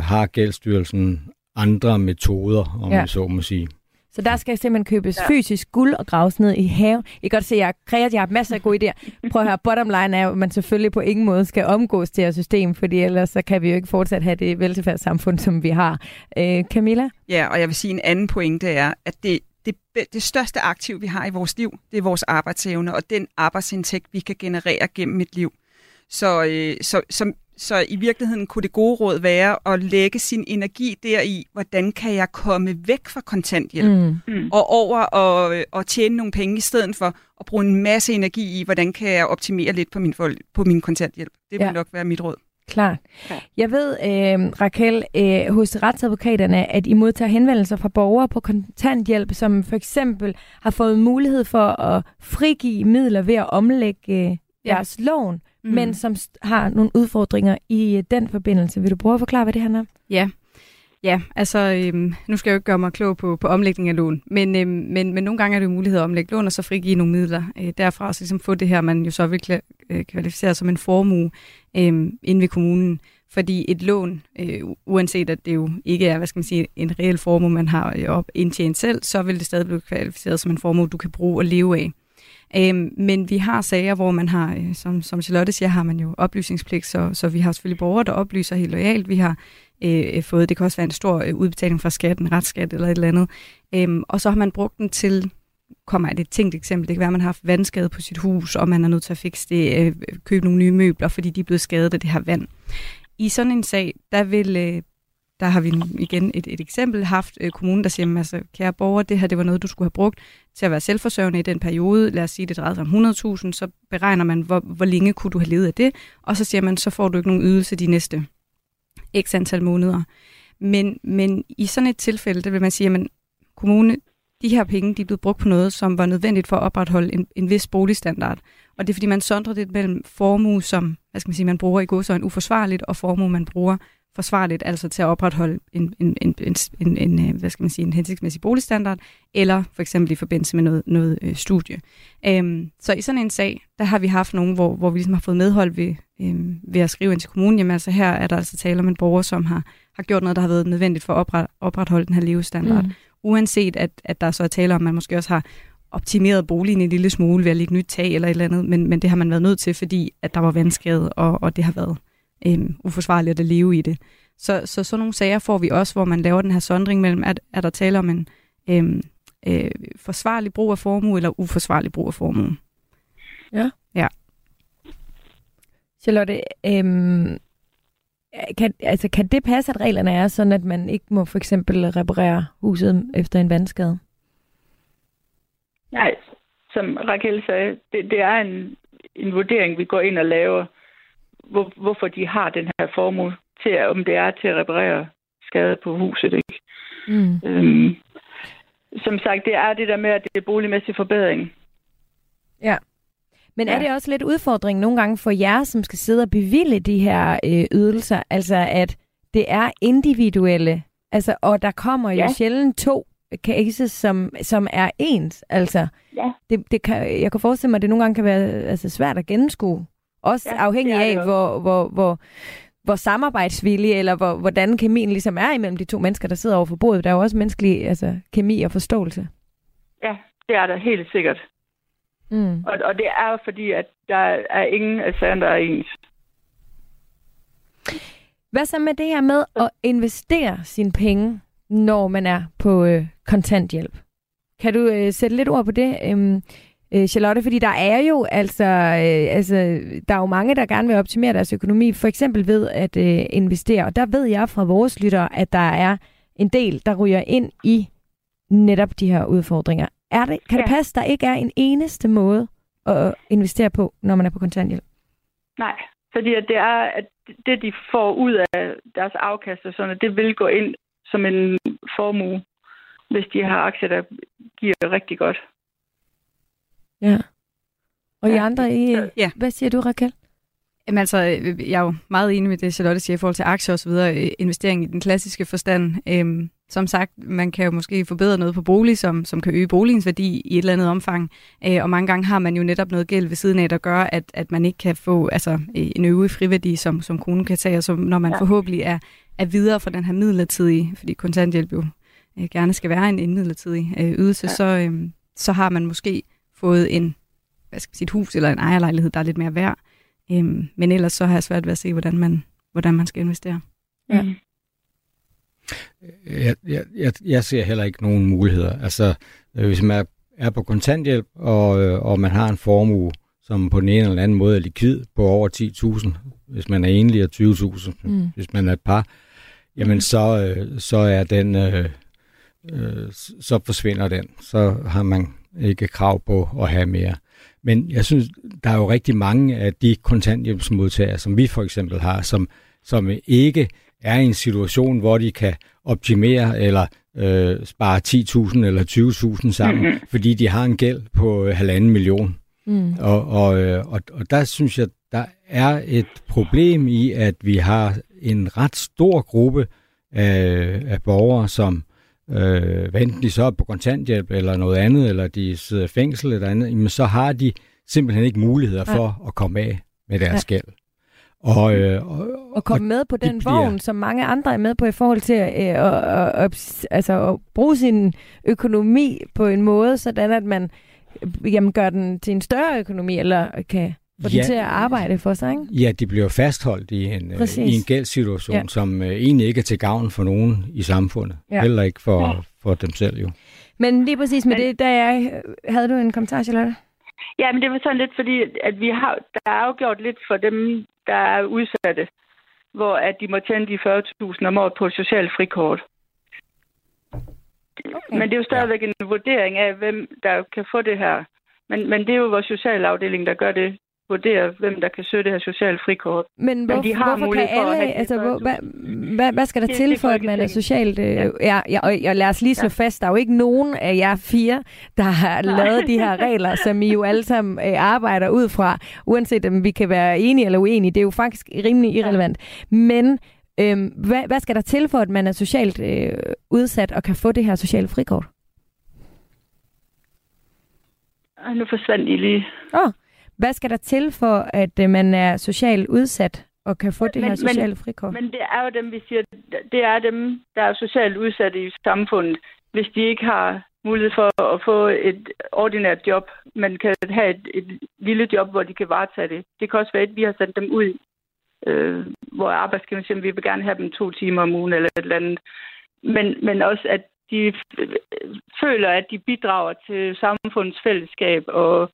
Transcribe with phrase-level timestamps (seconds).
[0.02, 1.20] har gældsstyrelsen
[1.56, 2.98] andre metoder, om Ja.
[2.98, 3.68] man så må sige.
[4.12, 5.28] Så der skal simpelthen købes ja.
[5.28, 7.04] fysisk guld og graves ned i haven.
[7.22, 9.10] I kan godt se, at jeg er kreativ, jeg har masser af gode idéer.
[9.30, 12.24] Prøv at høre, bottom line er, at man selvfølgelig på ingen måde skal omgås det
[12.24, 15.68] her system, fordi ellers så kan vi jo ikke fortsat have det velfærdssamfund, som vi
[15.68, 16.00] har.
[16.38, 17.08] Øh, Camilla?
[17.28, 19.74] Ja, og jeg vil sige en anden pointe er, at det, det,
[20.12, 24.06] det største aktiv, vi har i vores liv, det er vores arbejdsevne og den arbejdsindtægt,
[24.12, 25.52] vi kan generere gennem et liv.
[26.10, 30.44] Så, øh, så, så, så i virkeligheden kunne det gode råd være at lægge sin
[30.46, 34.16] energi deri, hvordan kan jeg komme væk fra kontanthjælp, mm.
[34.34, 34.48] Mm.
[34.52, 37.06] og over og, øh, og tjene nogle penge i stedet for
[37.40, 40.14] at bruge en masse energi i, hvordan kan jeg optimere lidt på min,
[40.54, 41.32] på min kontanthjælp.
[41.50, 41.72] Det vil Ja.
[41.72, 42.34] nok være mit råd.
[42.68, 42.98] Klart.
[43.30, 43.40] Ja.
[43.56, 49.34] Jeg ved, øh, Raquel, øh, hos retsadvokaterne, at I modtager henvendelser fra borgere på kontanthjælp,
[49.34, 54.74] som for eksempel har fået mulighed for at frigive midler ved at omlægge øh, Ja.
[54.74, 55.70] deres lån, mm.
[55.70, 58.80] men som har nogle udfordringer i øh, den forbindelse.
[58.80, 59.88] Vil du prøve at forklare, hvad det handler om?
[60.10, 60.30] Ja,
[61.02, 63.96] ja altså øhm, nu skal jeg jo ikke gøre mig klog på, på omlægning af
[63.96, 66.52] lån, men, øhm, men, men nogle gange er det jo mulighed at omlægge lån og
[66.52, 69.26] så frigive nogle midler øh, derfra, og så ligesom få det her, man jo så
[69.26, 71.30] vil kla- øh, kvalificere som en formue
[71.76, 73.00] øhm, inde ved kommunen.
[73.30, 76.98] Fordi et lån, øh, uanset at det jo ikke er hvad skal man sige, en
[76.98, 80.50] reel formue, man har øh, op indtjent selv, så vil det stadig blive kvalificeret som
[80.50, 81.92] en formue, du kan bruge og leve af.
[82.56, 86.00] Øhm, men vi har sager, hvor man har, øh, som, som Charlotte siger, har man
[86.00, 89.08] jo oplysningspligt, så, så vi har selvfølgelig borgere, der oplyser helt lojalt.
[89.08, 89.38] Vi har
[89.84, 92.90] øh, fået, det kan også være en stor øh, udbetaling fra skatten, retsskat eller et
[92.90, 93.30] eller andet.
[93.74, 95.30] Øhm, og så har man brugt den til,
[95.86, 98.56] kommer et tænkt eksempel, det kan være, at man har haft vandskade på sit hus,
[98.56, 101.40] og man er nødt til at fikse det, øh, købe nogle nye møbler, fordi de
[101.40, 102.46] er blevet skadet af det her vand.
[103.18, 104.82] I sådan en sag, der vil øh,
[105.40, 109.02] der har vi igen et, et eksempel haft øh, kommunen, der siger, altså, kære borger,
[109.02, 110.20] det her det var noget, du skulle have brugt
[110.54, 112.10] til at være selvforsørgende i den periode.
[112.10, 115.30] Lad os sige, det drejede sig om 100.000, så beregner man, hvor, hvor længe kunne
[115.30, 117.76] du have levet af det, og så siger man, så får du ikke nogen ydelse
[117.76, 118.26] de næste
[119.20, 120.02] x antal måneder.
[120.60, 123.06] Men, men i sådan et tilfælde, der vil man sige, at
[123.56, 123.96] kommune,
[124.42, 127.14] de her penge, de er blevet brugt på noget, som var nødvendigt for at opretholde
[127.14, 128.38] en, en vis boligstandard.
[128.78, 131.58] Og det er fordi, man sondrer det mellem formue, som hvad skal man, sige, man
[131.58, 133.76] bruger i godsøjne uforsvarligt, og formue, man bruger
[134.14, 136.56] forsvarligt, altså til at opretholde en, en, en, en,
[136.96, 138.98] en, en, hvad skal man sige, en hensigtsmæssig boligstandard,
[139.34, 141.80] eller for eksempel i forbindelse med noget, noget øh, studie.
[142.26, 145.14] Øhm, så i sådan en sag, der har vi haft nogen, hvor, hvor vi ligesom
[145.14, 148.26] har fået medhold ved, øhm, ved at skrive ind til kommunen, jamen altså her er
[148.26, 149.62] der altså tale om en borger, som har,
[149.96, 152.84] har gjort noget, der har været nødvendigt for at opret, opretholde den her levestandard.
[152.84, 152.90] Mm.
[153.22, 155.44] Uanset at, at der så er tale om, at man måske også har
[155.90, 158.88] optimeret boligen en lille smule ved at lægge nyt tag eller et eller andet, men,
[158.88, 161.64] men det har man været nødt til, fordi at der var vandskade, og, og det
[161.64, 161.98] har været
[162.46, 163.98] øhm, uforsvarligt at leve i det.
[164.38, 167.24] Så, så sådan nogle sager får vi også, hvor man laver den her sondring mellem,
[167.24, 168.28] at, er der tale om en
[168.70, 169.02] øhm,
[169.46, 172.56] øh, forsvarlig brug af formue eller uforsvarlig brug af formue.
[173.52, 173.70] Ja.
[173.94, 174.06] Ja.
[176.02, 177.38] Charlotte, øhm,
[178.58, 181.90] kan, altså, kan det passe, at reglerne er sådan, at man ikke må for eksempel
[181.90, 183.98] reparere huset efter en vandskade?
[185.92, 186.14] Nej,
[186.72, 188.76] som Raquel sagde, det, det er en,
[189.14, 190.66] en vurdering, vi går ind og laver,
[191.50, 195.06] hvor, hvorfor de har den her formue til, om det er til at reparere
[195.42, 196.32] skade på huset.
[196.32, 196.60] Ikke?
[197.08, 197.40] Mm.
[197.44, 197.96] Øhm,
[199.04, 201.52] som sagt, det er det der med, at det er boligmæssig forbedring.
[202.62, 202.76] Ja.
[203.56, 203.74] Men ja.
[203.74, 206.98] er det også lidt udfordring nogle gange for jer, som skal sidde og bevilge de
[206.98, 208.22] her øh, ydelser?
[208.30, 208.96] Altså, at
[209.34, 212.28] det er individuelle, altså, og der kommer jo ja.
[212.28, 215.44] sjældent to cases, som, som er ens.
[215.48, 216.32] Altså, ja.
[216.50, 219.18] det, det kan, jeg kan forestille mig, at det nogle gange kan være altså, svært
[219.18, 219.86] at gennemskue.
[220.24, 222.18] Også ja, afhængig af, hvor, hvor, hvor,
[222.84, 226.66] hvor samarbejdsvillige, eller hvor, hvordan kemien ligesom er imellem de to mennesker, der sidder over
[226.66, 227.04] for bordet.
[227.04, 229.28] Der er jo også menneskelig altså, kemi og forståelse.
[230.02, 230.16] Ja,
[230.48, 231.40] det er der helt sikkert.
[232.30, 232.64] Mm.
[232.64, 235.86] Og, og det er fordi, at der er ingen af sagerne, der er ens.
[238.50, 243.06] Hvad så med det her med at investere sine penge, når man er på øh,
[243.26, 243.96] kontanthjælp?
[244.60, 245.98] Kan du øh, sætte lidt ord på det?
[246.04, 246.42] Øhm,
[246.94, 249.54] øh, Charlotte, fordi der er jo altså, øh, altså,
[250.08, 253.26] der er jo mange, der gerne vil optimere deres økonomi, for eksempel ved at øh,
[253.30, 253.84] investere.
[253.84, 255.96] Og der ved jeg fra vores lyttere, at der er
[256.36, 257.88] en del, der ryger ind i
[258.50, 259.86] netop de her udfordringer.
[260.10, 260.62] Er det, kan ja.
[260.62, 262.48] det passe, der ikke er en eneste måde
[262.86, 264.84] at investere på, når man er på kontanthjælp?
[265.58, 265.76] Nej,
[266.12, 267.06] fordi at det er, at
[267.46, 270.74] det, de får ud af deres afkast, og sådan, det vil gå ind
[271.06, 271.58] som en
[271.96, 272.42] formue,
[273.10, 274.02] hvis de har aktier, der
[274.58, 275.40] giver rigtig godt.
[277.04, 277.18] Ja.
[278.22, 278.34] Og ja.
[278.34, 279.30] I andre, I, ja.
[279.36, 280.12] hvad siger du, Raquel?
[280.86, 283.72] Jamen altså, jeg er jo meget enig med det, Charlotte siger i forhold til aktier
[283.72, 285.94] og så videre, investering i den klassiske forstand.
[286.08, 289.68] Øhm, som sagt, man kan jo måske forbedre noget på bolig, som, som kan øge
[289.68, 291.30] boligens værdi i et eller andet omfang.
[291.66, 294.00] Øh, og mange gange har man jo netop noget gæld ved siden af, der gør,
[294.00, 297.76] at, at man ikke kan få altså, en øvrig friværdi, som, som kronen kan tage,
[297.76, 298.40] og som, når man ja.
[298.40, 298.98] forhåbentlig er,
[299.38, 301.84] er videre fra den her midlertidige, fordi kontanthjælp jo
[302.38, 304.54] øh, gerne skal være en, en midlertidig øh, ydelse, ja.
[304.54, 306.22] så, øh, så har man måske
[306.64, 307.14] fået en,
[307.70, 309.78] hvad skal sige, et hus eller en ejerlejlighed, der er lidt mere værd.
[310.32, 313.20] Øhm, men ellers så har jeg svært ved at se, hvordan man, hvordan man skal
[313.20, 313.60] investere.
[314.08, 314.22] Ja.
[314.22, 314.34] Mm.
[316.26, 318.82] Jeg, jeg, jeg, jeg ser heller ikke nogen muligheder.
[318.82, 319.14] Altså,
[319.56, 320.04] øh, hvis man er,
[320.38, 324.22] er på kontanthjælp, og, øh, og man har en formue, som på den ene eller
[324.22, 326.08] anden måde er likvid på over 10.000,
[326.48, 328.28] hvis man er enlig, og 20.000, mm.
[328.34, 329.06] hvis man er et par,
[329.76, 331.88] jamen så, øh, så er den, øh,
[332.72, 334.28] øh, så forsvinder den.
[334.40, 335.28] Så har man
[335.60, 337.14] ikke krav på at have mere.
[337.64, 338.28] Men jeg synes,
[338.64, 342.48] der er jo rigtig mange af de kontanthjælpsmodtagere, som vi for eksempel har, som,
[342.84, 343.68] som ikke
[344.02, 346.86] er i en situation, hvor de kan optimere eller
[347.16, 350.00] øh, spare 10.000 eller 20.000 sammen, mm-hmm.
[350.10, 352.36] fordi de har en gæld på øh, halvanden million.
[352.66, 352.94] Mm.
[353.00, 357.56] Og, og, øh, og, og der synes jeg, der er et problem i, at vi
[357.56, 359.66] har en ret stor gruppe
[360.12, 361.84] af, af borgere, som
[362.30, 365.88] øh, hvad enten de så er på kontanthjælp eller noget andet, eller de sidder i
[365.88, 367.52] fængsel eller andet, jamen så har de
[367.88, 369.28] simpelthen ikke muligheder for ja.
[369.28, 370.54] at komme af med deres ja.
[370.54, 370.64] gæld.
[371.40, 373.52] Og, øh, og, og komme med på den bliver...
[373.52, 377.28] vogn, som mange andre er med på i forhold til øh, at, at, at, altså
[377.30, 378.12] at bruge sin
[378.44, 380.70] økonomi på en måde, sådan at man
[381.44, 385.18] jamen, gør den til en større økonomi, eller kan få ja, den til at arbejde
[385.18, 385.64] for sig, ikke?
[385.70, 388.62] Ja, de bliver fastholdt i en, øh, i en gældssituation, ja.
[388.68, 391.38] som uh, egentlig ikke er til gavn for nogen i samfundet.
[391.50, 391.60] Ja.
[391.60, 392.32] Heller ikke for, ja.
[392.62, 393.30] for dem selv, jo.
[393.78, 396.74] Men lige præcis med det, der jeg, havde du en kommentar, Charlotte?
[397.38, 400.36] Ja, men det var sådan lidt fordi, at vi har, der er afgjort lidt for
[400.36, 402.08] dem, der er udsatte.
[402.74, 405.80] hvor at de må tjene de 40.000 om året på et socialt frikort.
[407.12, 408.18] Okay.
[408.18, 411.24] Men det er jo stadigvæk en vurdering af, hvem der kan få det her.
[411.68, 413.78] Men, men det er jo vores socialafdeling, der gør det.
[414.08, 416.24] Vurderer, hvem der kan søge det her sociale frikort.
[416.38, 418.42] Men, hvor, de har hvorfor kan at alle, altså, hvor, 40.000.
[418.42, 418.56] hvad,
[419.16, 420.98] hvad, hvad skal der Det- til det for, at man er socialt...
[420.98, 421.30] Øh, Ja.
[421.40, 421.60] ja.
[421.68, 422.84] Ja, og, og lad os lige slå Ja.
[422.84, 424.62] fast, der er jo ikke nogen af jer fire,
[424.96, 425.64] der har Nej.
[425.64, 429.64] lavet de her regler, som I jo alle sammen øh, arbejder ud fra, uanset om
[429.64, 430.90] vi kan være enige eller uenige.
[430.90, 432.38] Det er jo faktisk rimelig irrelevant.
[432.70, 433.18] Men
[433.60, 436.12] øhm, hvad, hvad skal der til for, at man er socialt øh,
[436.50, 438.24] udsat og kan få det her sociale frikort?
[441.46, 442.46] Ej, nu forsvandt I lige.
[442.72, 442.92] Oh,
[443.38, 447.14] hvad skal der til for, at øh, man er socialt udsat og kan få det
[447.16, 448.12] Men- her men- sociale frikort?
[448.12, 449.22] Men det er jo dem, vi siger,
[449.72, 452.36] det er dem, der er socialt udsatte i samfundet,
[452.72, 457.48] hvis de ikke har mulighed for at få et ordinært job, men kan have et,
[457.54, 459.44] et lille job, hvor de kan varetage det.
[459.60, 460.94] Det kan også være, at vi har sendt dem ud,
[461.66, 464.88] øh, hvor arbejdsgiveren siger, at vi vil gerne have dem to timer om ugen eller
[464.96, 465.38] et eller andet.
[466.02, 467.52] Men, men også, at de
[468.60, 471.90] føler, at de bidrager til samfundets fællesskab og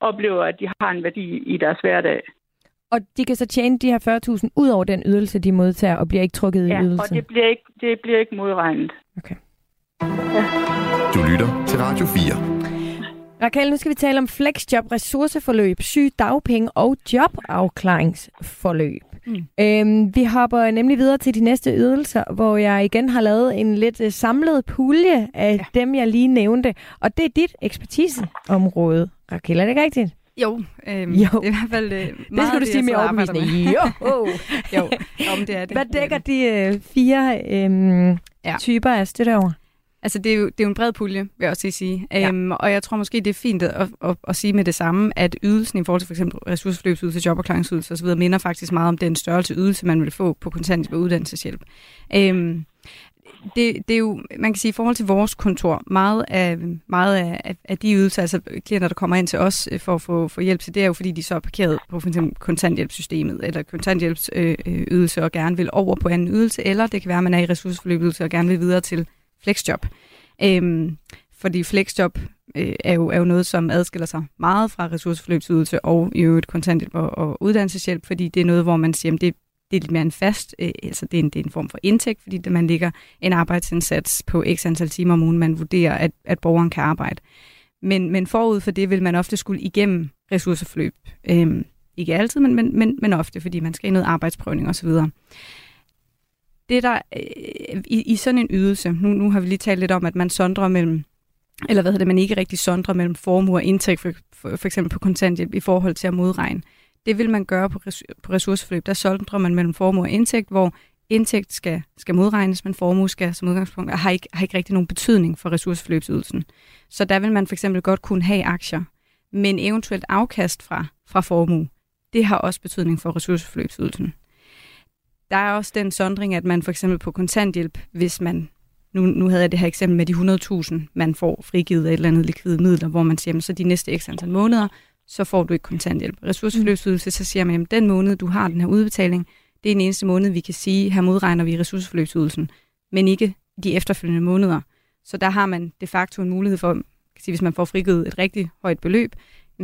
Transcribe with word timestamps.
oplever, 0.00 0.44
at 0.44 0.56
de 0.60 0.68
har 0.80 0.90
en 0.90 1.02
værdi 1.02 1.54
i 1.54 1.56
deres 1.56 1.78
hverdag. 1.80 2.20
Og 2.90 3.00
de 3.16 3.24
kan 3.24 3.36
så 3.36 3.46
tjene 3.46 3.78
de 3.78 3.86
her 3.86 4.20
40.000 4.44 4.48
ud 4.56 4.68
over 4.68 4.84
den 4.84 5.02
ydelse, 5.06 5.38
de 5.38 5.52
modtager, 5.52 5.96
og 5.96 6.08
bliver 6.08 6.22
ikke 6.22 6.32
trukket 6.32 6.66
i 6.66 6.70
Ja, 6.70 6.80
og 6.80 7.08
det 7.10 7.26
bliver 7.26 7.48
ikke, 7.48 7.62
det 7.80 8.00
bliver 8.02 8.18
ikke 8.18 8.36
modregnet. 8.36 8.92
Du 11.14 11.20
lytter 11.30 11.64
til 11.66 11.78
Radio 11.78 12.06
4. 12.06 12.54
Raquel, 13.42 13.70
nu 13.70 13.76
skal 13.76 13.90
vi 13.90 13.94
tale 13.94 14.18
om 14.18 14.28
flexjob, 14.28 14.92
ressourceforløb, 14.92 15.76
syg 15.80 16.08
dagpenge 16.18 16.70
og 16.74 16.96
jobafklaringsforløb. 17.12 19.02
Mm. 19.26 19.46
Øhm, 19.60 20.16
vi 20.16 20.24
hopper 20.24 20.70
nemlig 20.70 20.98
videre 20.98 21.18
til 21.18 21.34
de 21.34 21.40
næste 21.40 21.70
ydelser, 21.76 22.24
hvor 22.34 22.56
jeg 22.56 22.84
igen 22.84 23.08
har 23.08 23.20
lavet 23.20 23.60
en 23.60 23.74
lidt 23.74 24.00
øh, 24.00 24.12
samlet 24.12 24.64
pulje 24.64 25.28
af 25.34 25.56
ja. 25.74 25.80
dem, 25.80 25.94
jeg 25.94 26.06
lige 26.08 26.28
nævnte. 26.28 26.74
Og 27.00 27.16
det 27.16 27.24
er 27.24 27.28
dit 27.36 27.56
ekspertiseområde. 27.62 29.08
Raquel, 29.32 29.58
er 29.58 29.62
det 29.64 29.68
ikke 29.70 29.82
rigtigt? 29.82 30.10
Jo, 30.42 30.62
øhm, 30.86 31.12
Jo. 31.12 31.28
det 31.32 31.34
er 31.34 31.42
i 31.42 31.50
hvert 31.50 31.70
fald 31.70 31.92
øh, 31.92 31.98
meget 31.98 32.16
Det 32.30 32.46
skal 32.48 32.60
du 32.60 32.64
af 32.64 32.66
sige 32.66 32.82
mere 32.82 32.96
overbevisende. 32.96 33.70
Jo! 34.02 34.26
jo, 34.72 34.88
jo 35.26 35.36
men 35.38 35.46
det 35.46 35.56
er 35.56 35.64
det. 35.64 35.76
Hvad 35.76 35.84
Det 35.84 35.94
er 35.96 36.00
dækker 36.00 36.18
det. 36.18 36.26
de 36.26 36.42
øh, 36.44 36.80
fire 36.94 37.40
øhm, 37.50 38.18
Ja. 38.44 38.56
typer 38.58 38.90
af 38.90 39.08
støtte 39.08 39.36
over? 39.36 39.50
Altså, 40.04 40.18
det 40.18 40.32
er, 40.32 40.36
jo, 40.36 40.46
det 40.46 40.60
er 40.60 40.64
jo 40.64 40.68
en 40.68 40.74
bred 40.74 40.92
pulje, 40.92 41.20
vil 41.20 41.30
jeg 41.40 41.50
også 41.50 41.70
sige. 41.70 42.06
Ja. 42.12 42.28
Øhm, 42.28 42.50
og 42.50 42.72
jeg 42.72 42.82
tror 42.82 42.96
måske, 42.96 43.20
det 43.20 43.26
er 43.26 43.34
fint 43.34 43.62
at, 43.62 43.88
at, 44.04 44.16
at 44.28 44.36
sige 44.36 44.52
med 44.52 44.64
det 44.64 44.74
samme, 44.74 45.18
at 45.18 45.36
ydelsen 45.42 45.78
i 45.78 45.84
forhold 45.84 46.00
til 46.00 46.06
for 46.06 46.14
eksempel 46.14 46.38
ressourceforløbsydelse, 46.38 47.22
jobafklaringsydelse 47.26 47.92
osv., 47.94 48.16
minder 48.16 48.38
faktisk 48.38 48.72
meget 48.72 48.88
om 48.88 48.98
den 48.98 49.16
størrelse 49.16 49.54
ydelse, 49.54 49.86
man 49.86 50.02
vil 50.02 50.10
få 50.10 50.36
på 50.40 50.50
kontanthjælp 50.50 50.92
og 50.92 51.00
uddannelseshjælp. 51.00 51.60
Øhm, 52.14 52.64
det, 53.56 53.76
det 53.88 53.94
er 53.94 53.98
jo, 53.98 54.22
man 54.38 54.52
kan 54.52 54.60
sige, 54.60 54.68
i 54.68 54.72
forhold 54.72 54.96
til 54.96 55.06
vores 55.06 55.34
kontor, 55.34 55.82
meget 55.86 56.24
af, 56.28 56.58
meget 56.86 57.16
af, 57.16 57.56
af- 57.64 57.78
de 57.78 57.94
ydelser, 57.94 58.22
altså 58.22 58.40
klienter, 58.66 58.88
der 58.88 58.94
kommer 58.94 59.16
ind 59.16 59.26
til 59.26 59.38
os 59.38 59.68
øh, 59.72 59.80
for 59.80 59.94
at 59.94 60.02
få, 60.02 60.28
få 60.28 60.40
hjælp 60.40 60.60
til, 60.60 60.74
det 60.74 60.82
er 60.82 60.86
jo 60.86 60.92
fordi, 60.92 61.12
de 61.12 61.22
så 61.22 61.34
er 61.34 61.40
parkeret 61.40 61.78
på 61.90 62.00
for 62.00 62.08
eksempel 62.08 62.34
kontanthjælpssystemet, 62.38 63.40
eller 63.42 63.62
kontanthjælpsydelse 63.62 64.56
øh, 64.66 64.86
ydelse 64.90 65.22
og 65.22 65.32
gerne 65.32 65.56
vil 65.56 65.70
over 65.72 65.96
på 65.96 66.08
anden 66.08 66.28
ydelse, 66.28 66.66
eller 66.66 66.86
det 66.86 67.02
kan 67.02 67.08
være, 67.08 67.18
at 67.18 67.24
man 67.24 67.34
er 67.34 67.38
i 67.38 67.46
ressourceforløbsydelse 67.46 68.24
og 68.24 68.30
gerne 68.30 68.48
vil 68.48 68.60
videre 68.60 68.80
til 68.80 69.06
flexjob. 69.44 69.86
Øhm, 70.42 70.98
fordi 71.38 71.62
flexjob 71.62 72.18
øh, 72.56 72.74
er, 72.84 72.94
jo, 72.94 73.08
er 73.08 73.18
jo 73.18 73.24
noget, 73.24 73.46
som 73.46 73.70
adskiller 73.70 74.06
sig 74.06 74.24
meget 74.38 74.70
fra 74.70 74.86
ressourceforløbsydelse 74.86 75.84
og 75.84 76.12
i 76.14 76.20
øvrigt 76.20 76.46
kontanthjælp 76.46 76.94
og, 76.94 77.18
og 77.18 77.42
uddannelseshjælp, 77.42 78.06
fordi 78.06 78.28
det 78.28 78.40
er 78.40 78.44
noget, 78.44 78.62
hvor 78.62 78.76
man 78.76 78.94
siger, 78.94 79.14
at 79.14 79.20
det, 79.20 79.34
det 79.70 79.76
er 79.76 79.80
lidt 79.80 79.90
mere 79.90 80.02
en 80.02 80.12
fast, 80.12 80.54
øh, 80.58 80.70
altså 80.82 81.06
det 81.06 81.18
er, 81.18 81.22
en, 81.22 81.30
det 81.30 81.40
er 81.40 81.44
en 81.44 81.50
form 81.50 81.68
for 81.68 81.78
indtægt, 81.82 82.22
fordi 82.22 82.38
det, 82.38 82.52
man 82.52 82.66
ligger 82.66 82.90
en 83.20 83.32
arbejdsindsats 83.32 84.22
på 84.26 84.44
x 84.54 84.66
antal 84.66 84.88
timer 84.88 85.14
om 85.14 85.22
ugen, 85.22 85.38
man 85.38 85.58
vurderer, 85.58 85.94
at, 85.94 86.10
at 86.24 86.38
borgeren 86.38 86.70
kan 86.70 86.84
arbejde. 86.84 87.20
Men, 87.82 88.10
men 88.10 88.26
forud 88.26 88.60
for 88.60 88.70
det 88.70 88.90
vil 88.90 89.02
man 89.02 89.14
ofte 89.14 89.36
skulle 89.36 89.60
igennem 89.60 90.10
ressourceforløb. 90.32 90.94
Øhm, 91.30 91.64
ikke 91.96 92.14
altid, 92.14 92.40
men, 92.40 92.54
men, 92.54 92.78
men, 92.78 92.98
men 93.02 93.12
ofte, 93.12 93.40
fordi 93.40 93.60
man 93.60 93.74
skal 93.74 93.88
i 93.88 93.90
noget 93.90 94.06
arbejdsprøvning 94.06 94.68
osv. 94.68 94.88
Det 96.68 96.82
der 96.82 96.98
øh, 97.16 97.82
i, 97.86 98.02
i 98.02 98.16
sådan 98.16 98.38
en 98.38 98.46
ydelse, 98.50 98.92
nu, 98.92 99.08
nu 99.08 99.30
har 99.30 99.40
vi 99.40 99.46
lige 99.46 99.58
talt 99.58 99.80
lidt 99.80 99.90
om, 99.90 100.06
at 100.06 100.14
man 100.14 100.30
sondrer 100.30 100.68
mellem, 100.68 101.04
eller 101.68 101.82
hvad 101.82 101.92
hedder 101.92 102.04
det, 102.04 102.06
man 102.06 102.18
ikke 102.18 102.36
rigtig 102.36 102.58
sondrer 102.58 102.94
mellem 102.94 103.14
formue 103.14 103.56
og 103.56 103.62
indtægt, 103.62 104.00
for, 104.00 104.12
for, 104.32 104.56
for 104.56 104.68
eksempel 104.68 104.90
på 104.90 104.98
kontanthjælp, 104.98 105.54
i 105.54 105.60
forhold 105.60 105.94
til 105.94 106.06
at 106.06 106.14
modregne. 106.14 106.62
Det 107.06 107.18
vil 107.18 107.30
man 107.30 107.44
gøre 107.44 107.70
på, 107.70 107.80
res, 107.86 108.02
på 108.22 108.32
ressourceforløb. 108.32 108.86
Der 108.86 108.94
sondrer 108.94 109.38
man 109.38 109.54
mellem 109.54 109.74
formue 109.74 110.04
og 110.04 110.10
indtægt, 110.10 110.48
hvor 110.48 110.74
indtægt 111.08 111.52
skal, 111.52 111.82
skal 111.96 112.14
modregnes, 112.14 112.64
men 112.64 112.74
formue 112.74 113.10
skal 113.10 113.34
som 113.34 113.48
udgangspunkt 113.48 113.92
har 113.92 114.10
ikke, 114.10 114.28
har 114.32 114.42
ikke 114.42 114.56
rigtig 114.56 114.72
nogen 114.72 114.86
betydning 114.86 115.38
for 115.38 115.52
ressourceforløbsydelsen. 115.52 116.44
Så 116.90 117.04
der 117.04 117.18
vil 117.18 117.32
man 117.32 117.46
for 117.46 117.54
eksempel 117.54 117.82
godt 117.82 118.02
kunne 118.02 118.22
have 118.22 118.44
aktier, 118.44 118.82
men 119.32 119.58
eventuelt 119.58 120.04
afkast 120.08 120.62
fra, 120.62 120.86
fra 121.06 121.20
formue, 121.20 121.68
det 122.12 122.24
har 122.24 122.36
også 122.36 122.60
betydning 122.60 123.00
for 123.00 123.16
ressourceforløbsydelsen. 123.16 124.14
Der 125.34 125.40
er 125.40 125.52
også 125.52 125.72
den 125.74 125.90
sondring, 125.90 126.34
at 126.34 126.44
man 126.44 126.62
for 126.62 126.70
eksempel 126.70 126.98
på 126.98 127.12
kontanthjælp, 127.12 127.78
hvis 127.92 128.20
man, 128.20 128.48
nu, 128.92 129.00
nu 129.00 129.28
havde 129.28 129.42
jeg 129.42 129.52
det 129.52 129.60
her 129.60 129.66
eksempel 129.66 129.96
med 129.96 130.06
de 130.06 130.12
100.000, 130.82 130.90
man 130.94 131.14
får 131.14 131.42
frigivet 131.44 131.86
af 131.86 131.90
et 131.90 131.92
eller 131.92 132.08
andet 132.08 132.26
likvide 132.26 132.62
midler, 132.62 132.88
hvor 132.88 133.02
man 133.02 133.18
siger, 133.18 133.32
jamen, 133.32 133.40
så 133.40 133.52
de 133.52 133.64
næste 133.64 133.98
x 133.98 134.08
antal 134.08 134.28
måneder, 134.28 134.68
så 135.06 135.24
får 135.24 135.42
du 135.42 135.52
ikke 135.52 135.62
kontanthjælp. 135.62 136.18
Ressourceforløbsydelse, 136.22 137.10
så 137.10 137.24
siger 137.24 137.44
man, 137.44 137.62
at 137.62 137.70
den 137.70 137.88
måned, 137.88 138.16
du 138.16 138.26
har 138.26 138.48
den 138.48 138.60
her 138.60 138.68
udbetaling, 138.68 139.26
det 139.64 139.70
er 139.70 139.74
den 139.74 139.80
eneste 139.80 140.06
måned, 140.06 140.30
vi 140.30 140.40
kan 140.40 140.54
sige, 140.54 140.90
her 140.90 141.00
modregner 141.00 141.44
vi 141.44 141.58
ressourceforløbsydelsen, 141.58 142.50
men 142.92 143.08
ikke 143.08 143.34
de 143.62 143.74
efterfølgende 143.74 144.20
måneder. 144.20 144.60
Så 145.04 145.16
der 145.16 145.30
har 145.30 145.46
man 145.46 145.72
de 145.80 145.86
facto 145.86 146.22
en 146.22 146.30
mulighed 146.30 146.58
for, 146.58 146.72
kan 146.72 146.84
sige, 147.20 147.32
hvis 147.32 147.42
man 147.42 147.52
får 147.52 147.64
frigivet 147.64 148.08
et 148.08 148.18
rigtig 148.18 148.50
højt 148.62 148.78
beløb, 148.78 149.14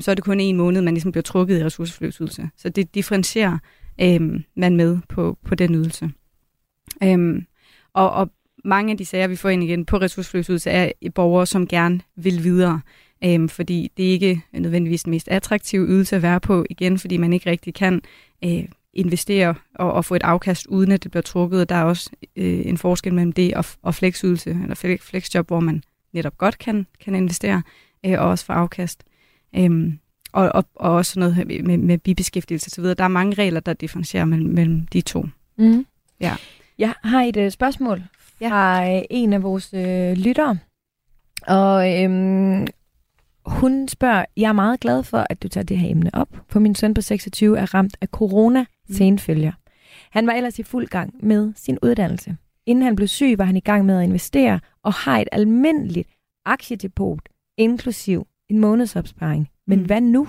så 0.00 0.10
er 0.10 0.14
det 0.14 0.24
kun 0.24 0.40
en 0.40 0.56
måned, 0.56 0.82
man 0.82 0.94
ligesom 0.94 1.12
bliver 1.12 1.22
trukket 1.22 1.60
i 1.60 1.64
ressourceforløbsydelse. 1.64 2.48
Så 2.56 2.68
det 2.68 2.94
differentierer 2.94 3.58
øh, 4.02 4.40
man 4.56 4.76
med 4.76 4.98
på, 5.08 5.38
på 5.44 5.54
den 5.54 5.74
ydelse. 5.74 6.10
Øh, 7.02 7.42
og, 7.92 8.10
og 8.10 8.30
mange 8.64 8.90
af 8.90 8.98
de 8.98 9.04
sager, 9.04 9.26
vi 9.26 9.36
får 9.36 9.48
ind 9.48 9.62
igen 9.62 9.84
på 9.84 9.96
ressourceforløbsydelse, 9.96 10.70
er 10.70 10.90
borgere, 11.14 11.46
som 11.46 11.66
gerne 11.66 12.00
vil 12.16 12.44
videre. 12.44 12.80
Øhm, 13.24 13.48
fordi 13.48 13.90
det 13.96 14.06
er 14.06 14.10
ikke 14.10 14.42
nødvendigvis 14.52 15.02
den 15.02 15.10
mest 15.10 15.28
attraktive 15.28 15.86
ydelse 15.86 16.16
at 16.16 16.22
være 16.22 16.40
på, 16.40 16.64
igen, 16.70 16.98
fordi 16.98 17.16
man 17.16 17.32
ikke 17.32 17.50
rigtig 17.50 17.74
kan 17.74 18.00
øh, 18.44 18.64
investere 18.92 19.54
og, 19.74 19.92
og 19.92 20.04
få 20.04 20.14
et 20.14 20.22
afkast, 20.22 20.66
uden 20.66 20.92
at 20.92 21.02
det 21.02 21.10
bliver 21.10 21.22
trukket. 21.22 21.68
Der 21.68 21.74
er 21.74 21.84
også 21.84 22.10
øh, 22.36 22.66
en 22.66 22.78
forskel 22.78 23.14
mellem 23.14 23.32
det 23.32 23.54
og, 23.54 23.64
og 23.82 23.94
flexydelse, 23.94 24.50
eller 24.50 24.98
flexjob, 25.00 25.46
hvor 25.46 25.60
man 25.60 25.82
netop 26.12 26.38
godt 26.38 26.58
kan, 26.58 26.86
kan 27.00 27.14
investere, 27.14 27.62
øh, 28.06 28.12
og 28.12 28.28
også 28.28 28.44
få 28.44 28.52
afkast. 28.52 29.04
Øhm, 29.56 29.98
og, 30.32 30.48
og, 30.54 30.64
og 30.74 30.90
også 30.92 31.18
noget 31.20 31.36
med, 31.46 31.62
med, 31.62 31.78
med 31.78 31.98
bibeskæftigelse 31.98 32.80
osv. 32.80 32.84
Der 32.84 33.04
er 33.04 33.08
mange 33.08 33.34
regler, 33.34 33.60
der 33.60 33.72
differentierer 33.72 34.24
mellem, 34.24 34.50
mellem 34.54 34.86
de 34.86 35.00
to. 35.00 35.24
Mm. 35.58 35.86
Ja. 36.20 36.36
Jeg 36.78 36.94
har 37.04 37.22
et 37.22 37.36
uh, 37.36 37.48
spørgsmål 37.50 38.02
Ja. 38.40 38.48
fra 38.48 38.96
uh, 38.96 39.02
en 39.10 39.32
af 39.32 39.42
vores 39.42 39.74
uh, 39.74 40.12
lyttere. 40.24 40.58
Og 41.46 42.02
øhm, 42.02 42.66
hun 43.46 43.88
spørger, 43.88 44.24
jeg 44.36 44.48
er 44.48 44.52
meget 44.52 44.80
glad 44.80 45.02
for, 45.02 45.26
at 45.30 45.42
du 45.42 45.48
tager 45.48 45.64
det 45.64 45.78
her 45.78 45.90
emne 45.90 46.10
op, 46.12 46.28
for 46.48 46.60
min 46.60 46.74
søn 46.74 46.94
på 46.94 47.00
26 47.00 47.58
er 47.58 47.74
ramt 47.74 47.96
af 48.00 48.08
corona 48.08 48.64
senfølger. 48.90 49.52
Han 50.10 50.26
var 50.26 50.32
ellers 50.32 50.58
i 50.58 50.62
fuld 50.62 50.86
gang 50.86 51.14
med 51.22 51.52
sin 51.56 51.78
uddannelse. 51.82 52.36
Inden 52.66 52.84
han 52.84 52.96
blev 52.96 53.08
syg, 53.08 53.34
var 53.38 53.44
han 53.44 53.56
i 53.56 53.60
gang 53.60 53.84
med 53.86 53.98
at 53.98 54.04
investere 54.04 54.60
og 54.82 54.92
har 54.92 55.18
et 55.18 55.28
almindeligt 55.32 56.08
aktiedepot, 56.46 57.20
inklusiv 57.58 58.26
en 58.50 58.58
månedsopsparing. 58.58 59.48
Men 59.70 59.78
Mm. 59.78 59.84
hvad 59.86 60.00
nu? 60.00 60.28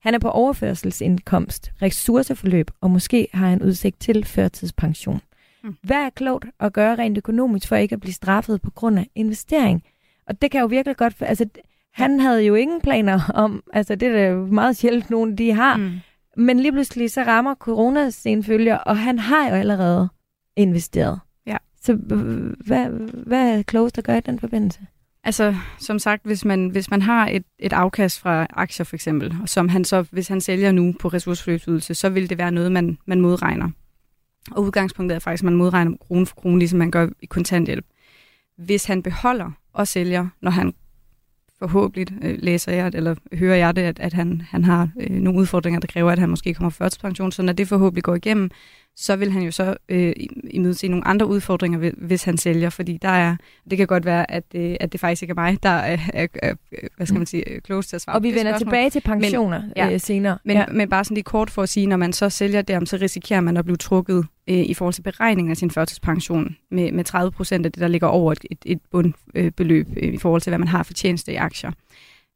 Han 0.00 0.14
er 0.14 0.18
på 0.18 0.28
overførselsindkomst, 0.30 1.72
ressourceforløb, 1.82 2.70
og 2.80 2.90
måske 2.90 3.28
har 3.34 3.48
han 3.48 3.62
udsigt 3.62 4.00
til 4.00 4.24
førtidspension. 4.24 5.20
Mm. 5.64 5.76
Hvad 5.82 5.96
er 5.96 6.10
klogt 6.10 6.46
at 6.60 6.72
gøre 6.72 6.94
rent 6.94 7.18
økonomisk 7.18 7.68
for 7.68 7.76
ikke 7.76 7.92
at 7.92 8.00
blive 8.00 8.12
straffet 8.14 8.62
på 8.62 8.70
grund 8.70 8.98
af 8.98 9.08
investering? 9.14 9.82
Og 10.26 10.42
det 10.42 10.50
kan 10.50 10.60
jo 10.60 10.66
virkelig 10.66 10.96
godt... 10.96 11.14
Altså, 11.20 11.46
han 11.94 12.20
havde 12.20 12.42
jo 12.42 12.54
ingen 12.54 12.80
planer 12.80 13.20
om... 13.34 13.62
Altså, 13.72 13.94
det 13.94 14.08
er 14.08 14.12
da 14.12 14.28
jo 14.28 14.46
meget 14.46 14.76
sjældent, 14.76 15.10
nogen 15.10 15.38
de 15.38 15.52
har. 15.52 15.76
Mm. 15.76 15.90
men 16.36 16.60
lige 16.60 16.72
pludselig 16.72 17.10
så 17.10 17.22
rammer 17.22 17.54
corona 17.54 18.10
sin 18.10 18.44
følger, 18.44 18.76
og 18.76 18.98
han 18.98 19.18
har 19.18 19.48
jo 19.48 19.54
allerede 19.54 20.08
investeret. 20.56 21.20
Ja. 21.46 21.56
Så 21.82 21.94
hvad, 21.94 22.86
hvad 23.26 23.58
er 23.58 23.62
klogest 23.62 23.98
at 23.98 24.04
gøre 24.04 24.18
i 24.18 24.20
den 24.20 24.38
forbindelse? 24.38 24.80
Altså, 25.28 25.54
som 25.78 25.98
sagt, 25.98 26.24
hvis 26.24 26.44
man, 26.44 26.68
hvis 26.68 26.90
man 26.90 27.02
har 27.02 27.28
et, 27.28 27.44
et 27.58 27.72
afkast 27.72 28.20
fra 28.20 28.46
aktier 28.50 28.84
for 28.84 28.96
eksempel, 28.96 29.36
og 29.42 29.48
som 29.48 29.68
han 29.68 29.84
så, 29.84 30.04
hvis 30.10 30.28
han 30.28 30.40
sælger 30.40 30.72
nu 30.72 30.94
på 31.00 31.08
ressourceforløbsydelse, 31.08 31.94
så 31.94 32.08
vil 32.08 32.30
det 32.30 32.38
være 32.38 32.50
noget, 32.50 32.72
man, 32.72 32.98
man 33.06 33.20
modregner. 33.20 33.70
Og 34.50 34.62
udgangspunktet 34.62 35.16
er 35.16 35.18
faktisk, 35.18 35.40
at 35.40 35.44
man 35.44 35.54
modregner 35.54 35.96
krone 35.96 36.26
for 36.26 36.34
krone, 36.34 36.58
ligesom 36.58 36.78
man 36.78 36.90
gør 36.90 37.08
i 37.22 37.26
kontanthjælp. 37.26 37.84
Hvis 38.56 38.84
han 38.84 39.02
beholder 39.02 39.50
og 39.72 39.88
sælger, 39.88 40.28
når 40.40 40.50
han 40.50 40.74
forhåbentlig 41.58 42.18
øh, 42.22 42.38
læser 42.42 42.72
jeg, 42.72 42.90
eller 42.94 43.14
hører 43.32 43.56
jeg 43.56 43.76
det, 43.76 43.82
at, 43.82 43.98
at 44.00 44.12
han, 44.12 44.40
han 44.40 44.64
har 44.64 44.88
øh, 45.00 45.10
nogle 45.10 45.40
udfordringer, 45.40 45.80
der 45.80 45.88
kræver, 45.88 46.10
at 46.10 46.18
han 46.18 46.28
måske 46.28 46.54
kommer 46.54 46.70
førtidspension, 46.70 47.32
så 47.32 47.42
når 47.42 47.52
det 47.52 47.68
forhåbentlig 47.68 48.04
går 48.04 48.14
igennem, 48.14 48.50
så 49.00 49.16
vil 49.16 49.32
han 49.32 49.42
jo 49.42 49.50
så 49.50 49.76
øh, 49.88 50.12
imødese 50.50 50.88
nogle 50.88 51.06
andre 51.06 51.26
udfordringer, 51.26 51.90
hvis 51.96 52.24
han 52.24 52.36
sælger, 52.36 52.70
fordi 52.70 52.98
der 53.02 53.08
er, 53.08 53.36
det 53.70 53.78
kan 53.78 53.86
godt 53.86 54.04
være, 54.04 54.30
at 54.30 54.52
det, 54.52 54.76
at 54.80 54.92
det 54.92 55.00
faktisk 55.00 55.22
ikke 55.22 55.32
er 55.32 55.34
mig, 55.34 55.62
der 55.62 55.68
er, 55.68 55.98
er, 56.14 56.26
er 56.42 56.54
hvad 56.96 57.06
skal 57.06 57.18
man 57.18 57.26
sige, 57.26 57.60
klogest 57.60 57.88
til 57.88 57.96
at 57.96 58.02
svare 58.02 58.16
Og 58.16 58.22
vi 58.22 58.28
vender 58.28 58.42
spørgsmål. 58.42 58.58
tilbage 58.58 58.90
til 58.90 59.00
pensioner 59.00 59.60
men, 59.60 59.72
ja, 59.76 59.92
øh, 59.92 60.00
senere. 60.00 60.38
Men, 60.44 60.56
ja. 60.56 60.64
men 60.72 60.88
bare 60.88 61.04
sådan 61.04 61.14
lige 61.14 61.24
kort 61.24 61.50
for 61.50 61.62
at 61.62 61.68
sige, 61.68 61.86
når 61.86 61.96
man 61.96 62.12
så 62.12 62.30
sælger 62.30 62.62
det, 62.62 62.88
så 62.88 62.98
risikerer 63.00 63.40
man 63.40 63.56
at 63.56 63.64
blive 63.64 63.76
trukket 63.76 64.26
øh, 64.48 64.58
i 64.58 64.74
forhold 64.74 64.94
til 64.94 65.02
beregningen 65.02 65.50
af 65.50 65.56
sin 65.56 65.70
førtidspension 65.70 66.56
med, 66.70 66.92
med 66.92 67.04
30 67.04 67.32
procent 67.32 67.66
af 67.66 67.72
det, 67.72 67.80
der 67.80 67.88
ligger 67.88 68.08
over 68.08 68.32
et, 68.32 68.44
et, 68.50 68.58
et 68.66 68.80
bundbeløb 68.90 69.88
øh, 69.96 70.14
i 70.14 70.18
forhold 70.18 70.42
til, 70.42 70.50
hvad 70.50 70.58
man 70.58 70.68
har 70.68 70.82
for 70.82 70.92
tjeneste 70.92 71.32
i 71.32 71.36
aktier. 71.36 71.70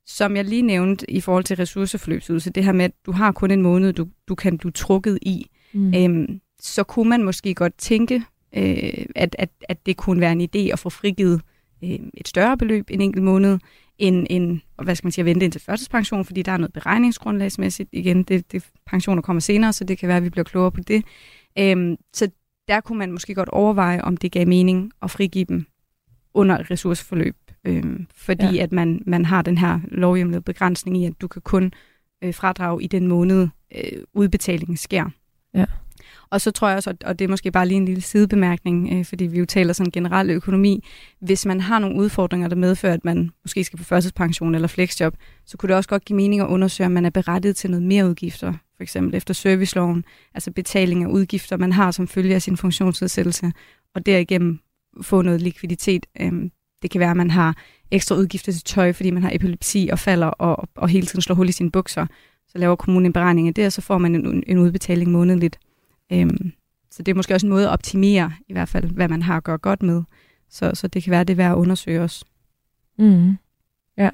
Som 0.06 0.36
jeg 0.36 0.44
lige 0.44 0.62
nævnte 0.62 1.10
i 1.10 1.20
forhold 1.20 1.44
til 1.44 1.56
ressourceforløbsydelse, 1.56 2.50
det 2.50 2.64
her 2.64 2.72
med, 2.72 2.84
at 2.84 2.92
du 3.06 3.12
har 3.12 3.32
kun 3.32 3.50
en 3.50 3.62
måned, 3.62 3.92
du, 3.92 4.06
du 4.28 4.34
kan 4.34 4.58
blive 4.58 4.72
trukket 4.72 5.18
i, 5.22 5.46
mm. 5.72 5.94
øhm, 5.94 6.40
så 6.62 6.84
kunne 6.84 7.08
man 7.08 7.22
måske 7.22 7.54
godt 7.54 7.74
tænke, 7.78 8.22
øh, 8.56 9.06
at, 9.16 9.36
at, 9.38 9.50
at 9.68 9.86
det 9.86 9.96
kunne 9.96 10.20
være 10.20 10.32
en 10.32 10.40
idé 10.40 10.72
at 10.72 10.78
få 10.78 10.90
frigivet 10.90 11.40
øh, 11.84 11.98
et 12.14 12.28
større 12.28 12.58
beløb 12.58 12.90
en 12.90 13.00
enkelt 13.00 13.24
måned, 13.24 13.58
end, 13.98 14.26
end 14.30 14.60
hvad 14.82 14.94
skal 14.94 15.06
man 15.06 15.12
sige, 15.12 15.22
at 15.22 15.26
vente 15.26 15.44
ind 15.44 15.52
til 15.52 15.60
førtidspension, 15.60 16.24
fordi 16.24 16.42
der 16.42 16.52
er 16.52 16.56
noget 16.56 16.72
beregningsgrundlagsmæssigt. 16.72 17.88
Igen, 17.92 18.22
det, 18.22 18.52
det 18.52 18.64
pensioner 18.86 19.22
kommer 19.22 19.40
senere, 19.40 19.72
så 19.72 19.84
det 19.84 19.98
kan 19.98 20.08
være, 20.08 20.16
at 20.16 20.24
vi 20.24 20.30
bliver 20.30 20.44
klogere 20.44 20.72
på 20.72 20.80
det. 20.80 21.04
Øhm, 21.58 21.96
så 22.12 22.30
der 22.68 22.80
kunne 22.80 22.98
man 22.98 23.12
måske 23.12 23.34
godt 23.34 23.48
overveje, 23.48 24.00
om 24.00 24.16
det 24.16 24.32
gav 24.32 24.46
mening 24.48 24.92
at 25.02 25.10
frigive 25.10 25.44
dem 25.44 25.66
under 26.34 26.58
et 26.58 26.70
ressourceforløb, 26.70 27.36
øhm, 27.64 28.06
fordi 28.14 28.54
ja. 28.54 28.62
at 28.62 28.72
man, 28.72 29.02
man 29.06 29.24
har 29.24 29.42
den 29.42 29.58
her 29.58 29.80
lovhjemlede 29.88 30.42
begrænsning 30.42 30.98
i, 30.98 31.04
at 31.04 31.20
du 31.20 31.28
kan 31.28 31.42
kun 31.42 31.72
øh, 32.24 32.34
fradrage 32.34 32.82
i 32.82 32.86
den 32.86 33.06
måned, 33.06 33.48
øh, 33.74 34.02
udbetalingen 34.14 34.76
sker. 34.76 35.10
Ja. 35.54 35.64
Og 36.30 36.40
så 36.40 36.50
tror 36.50 36.68
jeg 36.68 36.76
også, 36.76 36.94
og 37.04 37.18
det 37.18 37.24
er 37.24 37.28
måske 37.28 37.50
bare 37.50 37.68
lige 37.68 37.76
en 37.76 37.84
lille 37.84 38.02
sidebemærkning, 38.02 38.92
øh, 38.92 39.04
fordi 39.04 39.26
vi 39.26 39.38
jo 39.38 39.46
taler 39.46 39.72
sådan 39.72 39.90
generel 39.90 40.30
økonomi, 40.30 40.84
hvis 41.20 41.46
man 41.46 41.60
har 41.60 41.78
nogle 41.78 41.96
udfordringer, 41.96 42.48
der 42.48 42.56
medfører, 42.56 42.94
at 42.94 43.04
man 43.04 43.30
måske 43.44 43.64
skal 43.64 43.76
på 43.76 43.84
førtidspension 43.84 44.54
eller 44.54 44.68
flexjob, 44.68 45.14
så 45.46 45.56
kunne 45.56 45.68
det 45.68 45.76
også 45.76 45.88
godt 45.88 46.04
give 46.04 46.16
mening 46.16 46.42
at 46.42 46.46
undersøge, 46.46 46.86
om 46.86 46.92
man 46.92 47.04
er 47.04 47.10
berettiget 47.10 47.56
til 47.56 47.70
noget 47.70 47.86
mere 47.86 48.08
udgifter, 48.08 48.52
for 48.76 48.82
eksempel 48.82 49.14
efter 49.14 49.34
serviceloven, 49.34 50.04
altså 50.34 50.50
betaling 50.50 51.02
af 51.02 51.06
udgifter, 51.06 51.56
man 51.56 51.72
har 51.72 51.90
som 51.90 52.08
følge 52.08 52.34
af 52.34 52.42
sin 52.42 52.56
funktionsnedsættelse, 52.56 53.52
og 53.94 54.06
derigennem 54.06 54.58
få 55.02 55.22
noget 55.22 55.42
likviditet. 55.42 56.06
Øhm, 56.20 56.50
det 56.82 56.90
kan 56.90 56.98
være, 56.98 57.10
at 57.10 57.16
man 57.16 57.30
har 57.30 57.56
ekstra 57.90 58.16
udgifter 58.16 58.52
til 58.52 58.62
tøj, 58.64 58.92
fordi 58.92 59.10
man 59.10 59.22
har 59.22 59.30
epilepsi 59.34 59.88
og 59.92 59.98
falder 59.98 60.26
og, 60.26 60.68
og 60.74 60.88
hele 60.88 61.06
tiden 61.06 61.22
slår 61.22 61.34
hul 61.34 61.48
i 61.48 61.52
sine 61.52 61.70
bukser. 61.70 62.06
Så 62.48 62.58
laver 62.58 62.76
kommunen 62.76 63.06
en 63.06 63.12
beregning 63.12 63.48
af 63.48 63.54
det, 63.54 63.66
og 63.66 63.72
så 63.72 63.80
får 63.80 63.98
man 63.98 64.14
en, 64.14 64.44
en 64.46 64.58
udbetaling 64.58 65.10
månedligt. 65.10 65.58
Øhm, 66.12 66.52
så 66.90 67.02
det 67.02 67.12
er 67.12 67.16
måske 67.16 67.34
også 67.34 67.46
en 67.46 67.50
måde 67.50 67.66
at 67.66 67.72
optimere, 67.72 68.32
i 68.48 68.52
hvert 68.52 68.68
fald, 68.68 68.90
hvad 68.90 69.08
man 69.08 69.22
har 69.22 69.36
at 69.36 69.44
gøre 69.44 69.58
godt 69.58 69.82
med. 69.82 70.02
Så, 70.48 70.70
så 70.74 70.88
det 70.88 71.02
kan 71.02 71.10
være, 71.10 71.24
det 71.24 71.32
er 71.32 71.36
værd 71.36 71.52
at 71.52 71.56
undersøge 71.56 72.02
også. 72.02 72.24
Mm. 72.98 73.36
Ja. 73.96 74.10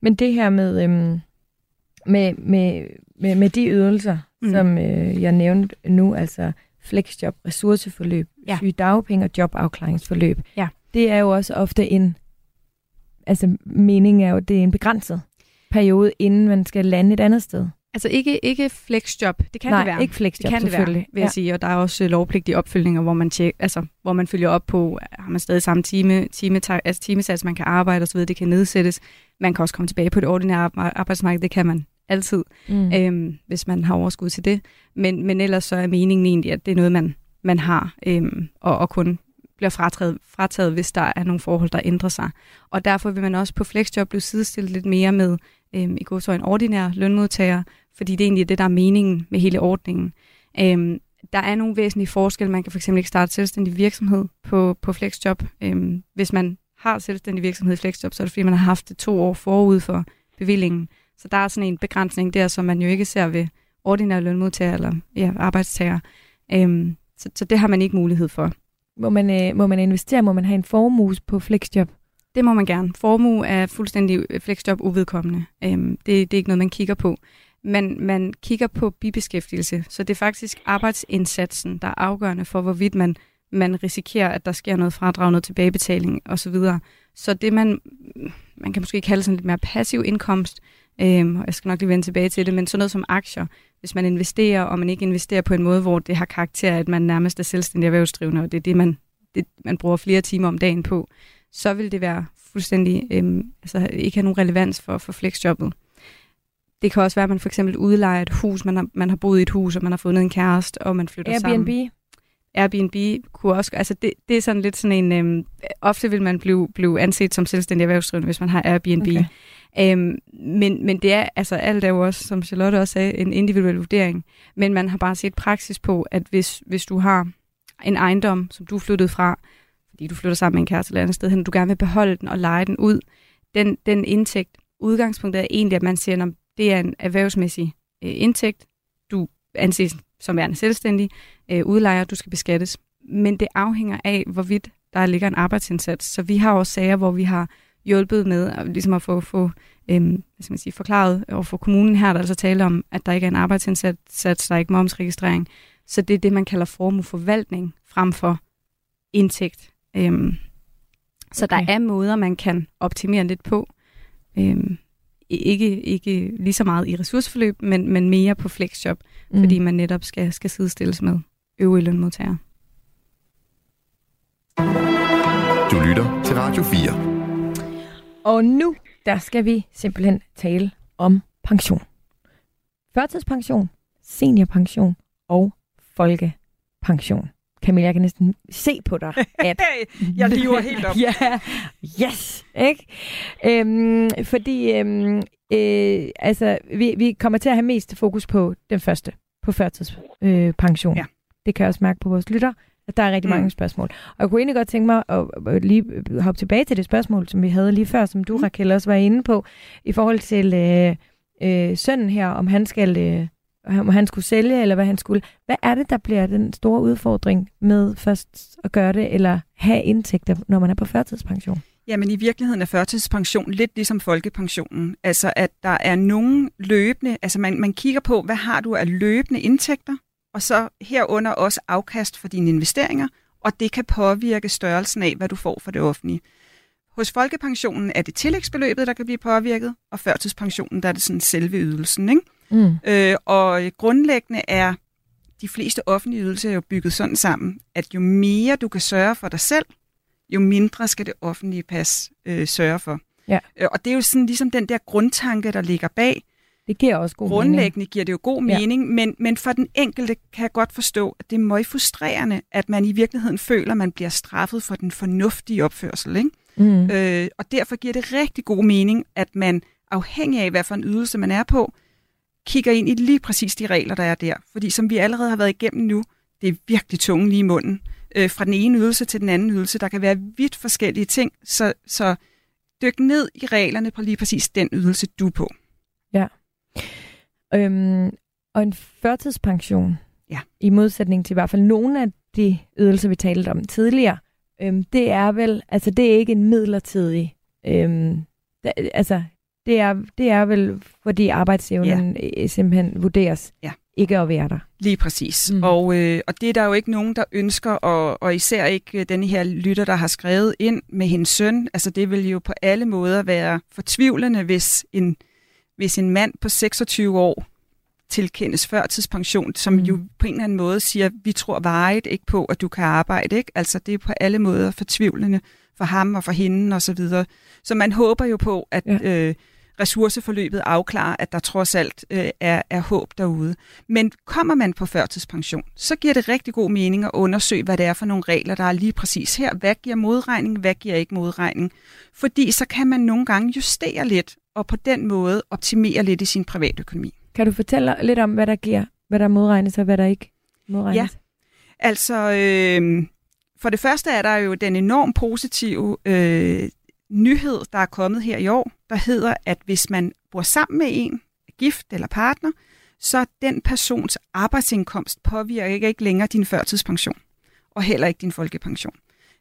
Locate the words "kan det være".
20.50-20.86